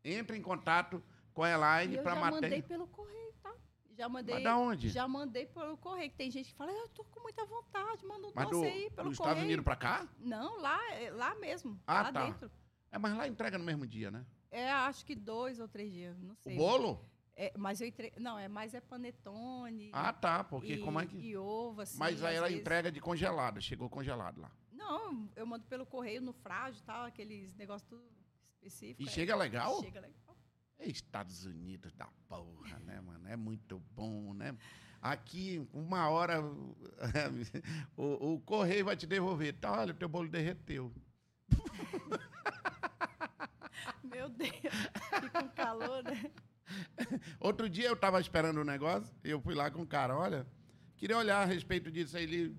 [0.03, 1.01] entre em contato
[1.33, 2.41] com a Elaine eu para já matar.
[2.41, 3.26] mandei pelo correio?
[3.97, 4.35] Já mandei.
[4.35, 4.89] Mas da onde?
[4.89, 6.11] Já mandei pelo correio.
[6.11, 8.63] que Tem gente que fala, eu tô com muita vontade, manda um Mas doce do,
[8.63, 9.33] aí pelo dos correio.
[9.33, 10.07] Estados Unidos para cá?
[10.19, 11.79] Não, lá, é lá mesmo.
[11.87, 12.25] Ah, lá tá.
[12.25, 12.51] dentro.
[12.91, 14.23] É, mas lá entrega no mesmo dia, né?
[14.51, 16.55] É, acho que dois ou três dias, não O sei.
[16.55, 17.03] bolo?
[17.35, 18.13] É, mas eu entre...
[18.17, 19.89] Não, é mais é panetone.
[19.93, 20.43] Ah, tá.
[20.43, 21.17] Porque e, como é que.
[21.17, 21.97] E ovo, assim.
[21.97, 22.61] Mas aí ela vezes.
[22.61, 24.51] entrega de congelado, chegou congelado lá.
[24.71, 28.03] Não, eu mando pelo correio, no frágil e tal, aqueles negócios tudo
[28.61, 29.05] específicos.
[29.05, 29.11] E é.
[29.11, 29.81] chega legal?
[29.81, 30.26] Chega legal.
[30.79, 33.27] Estados Unidos da porra, né, mano?
[33.27, 34.55] É muito bom, né?
[35.01, 36.41] Aqui, uma hora,
[37.95, 39.53] o, o correio vai te devolver.
[39.53, 40.91] Tá, olha, o teu bolo derreteu.
[44.03, 46.31] Meu Deus, e com calor, né?
[47.39, 50.45] Outro dia eu tava esperando um negócio, e eu fui lá com o cara, olha,
[50.97, 52.57] queria olhar a respeito disso aí, ele,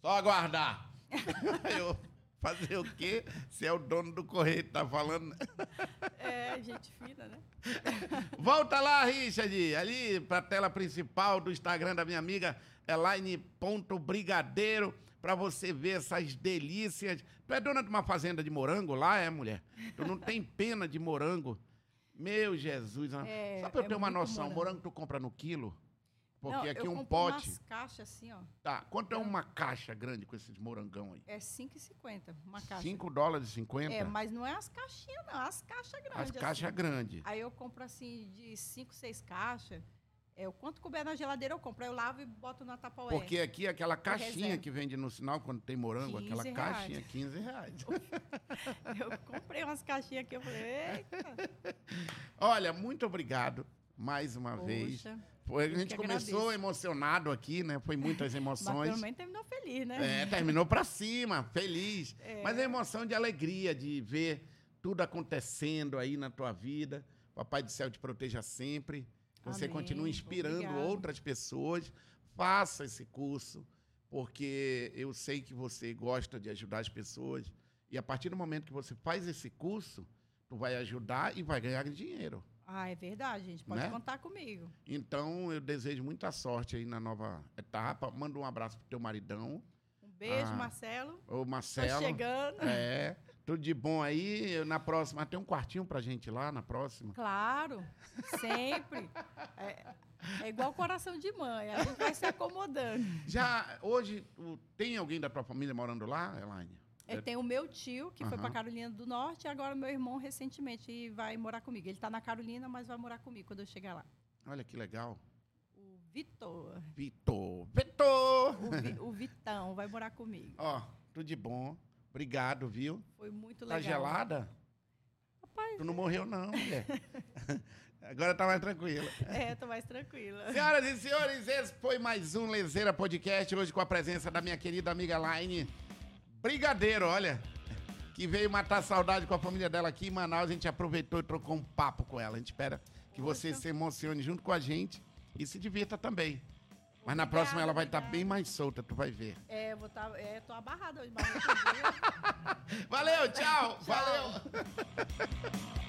[0.00, 0.90] só aguardar.
[1.78, 1.96] eu,
[2.44, 3.24] fazer o quê?
[3.48, 5.34] Se é o dono do correio que tá falando.
[6.18, 7.38] É, gente fina, né?
[8.38, 12.54] Volta lá, Richard, ali pra tela principal do Instagram da minha amiga
[12.86, 17.24] Elaine.brigadeiro, pra você ver essas delícias.
[17.46, 19.62] Tu é dona de uma fazenda de morango lá, é, mulher?
[19.96, 21.58] Tu não tem pena de morango?
[22.14, 23.12] Meu Jesus.
[23.26, 24.60] É, Só pra eu é ter uma noção, morango.
[24.60, 25.74] morango tu compra no quilo?
[26.44, 27.48] Porque Não, aqui eu um pote...
[27.48, 28.38] umas caixas assim, ó.
[28.62, 31.22] Tá, quanto é uma caixa grande com esses morangão aí?
[31.26, 32.82] É 5,50 uma caixa.
[32.82, 33.94] 5 dólares e 50?
[33.94, 35.40] É, mas não é as caixinhas, não.
[35.40, 36.20] As caixas grandes.
[36.20, 36.74] As caixas assim.
[36.74, 37.22] grandes.
[37.24, 39.82] Aí eu compro assim de 5, 6 caixas.
[40.36, 41.84] É, o quanto couber na geladeira eu compro.
[41.84, 43.16] Aí eu lavo e boto na Tupperware.
[43.16, 47.06] Porque aqui aquela caixinha que vende no sinal quando tem morango, aquela 15 caixinha, reais.
[47.06, 47.84] 15 reais.
[49.00, 51.76] Eu comprei umas caixinhas aqui, eu falei, eita,
[52.38, 53.66] Olha, muito obrigado
[53.96, 55.04] mais uma vez.
[55.46, 56.52] Foi, a gente começou agradeço.
[56.52, 57.78] emocionado aqui, né?
[57.80, 58.88] Foi muitas Mas emoções.
[58.90, 60.22] pelo menos terminou feliz, né?
[60.22, 62.16] É, terminou pra cima, feliz.
[62.20, 62.42] É.
[62.42, 64.48] Mas é emoção de alegria, de ver
[64.80, 67.04] tudo acontecendo aí na tua vida.
[67.34, 69.06] Papai do céu te proteja sempre.
[69.44, 69.74] Você Amém.
[69.76, 70.78] continue inspirando Obrigada.
[70.80, 71.92] outras pessoas.
[72.34, 73.66] Faça esse curso,
[74.08, 77.52] porque eu sei que você gosta de ajudar as pessoas.
[77.90, 80.06] E a partir do momento que você faz esse curso,
[80.48, 82.42] tu vai ajudar e vai ganhar dinheiro.
[82.66, 83.62] Ah, é verdade, gente.
[83.64, 83.90] Pode Né?
[83.90, 84.70] contar comigo.
[84.86, 88.10] Então, eu desejo muita sorte aí na nova etapa.
[88.10, 89.62] Manda um abraço pro teu maridão,
[90.02, 91.14] Um beijo, Ah, Marcelo.
[91.26, 92.00] o Tô Marcelo.
[92.02, 92.62] chegando.
[92.62, 94.64] É, tudo de bom aí.
[94.64, 97.12] Na próxima, tem um quartinho pra gente lá, na próxima.
[97.12, 97.84] Claro,
[98.40, 99.10] sempre.
[99.58, 99.84] É,
[100.42, 103.04] é igual coração de mãe, a gente vai se acomodando.
[103.26, 104.24] Já, hoje,
[104.76, 106.78] tem alguém da tua família morando lá, Elaine?
[107.06, 108.42] É, tem o meu tio, que foi Aham.
[108.42, 111.86] para Carolina do Norte, e agora meu irmão recentemente vai morar comigo.
[111.86, 114.04] Ele está na Carolina, mas vai morar comigo quando eu chegar lá.
[114.46, 115.18] Olha que legal.
[115.76, 117.66] O Vitor, Vitor.
[117.74, 118.64] Vitor!
[118.64, 120.54] o, Vi- o Vitão, vai morar comigo.
[120.58, 120.80] Ó,
[121.12, 121.76] tudo de bom.
[122.10, 123.02] Obrigado, viu?
[123.18, 123.92] Foi muito Tá legal.
[123.92, 124.48] gelada?
[125.42, 126.86] Rapaz, Tu não morreu, não, mulher.
[128.02, 129.10] Agora tá mais tranquila.
[129.28, 130.52] é, tô mais tranquila.
[130.52, 134.56] Senhoras e senhores, esse foi mais um Lezeira Podcast, hoje com a presença da minha
[134.58, 135.66] querida amiga Laine
[136.44, 137.40] Brigadeiro, olha,
[138.12, 140.50] que veio matar saudade com a família dela aqui em Manaus.
[140.50, 142.36] A gente aproveitou e trocou um papo com ela.
[142.36, 142.82] A gente espera
[143.14, 143.62] que você Poxa.
[143.62, 145.02] se emocione junto com a gente
[145.38, 146.42] e se divirta também.
[147.06, 148.18] Mas na próxima ela vai estar obrigada.
[148.18, 149.38] bem mais solta, tu vai ver.
[149.48, 151.26] É, eu vou tá, é, tô abarrada hoje, mas.
[152.90, 153.78] Valeu, tchau.
[153.80, 154.42] valeu.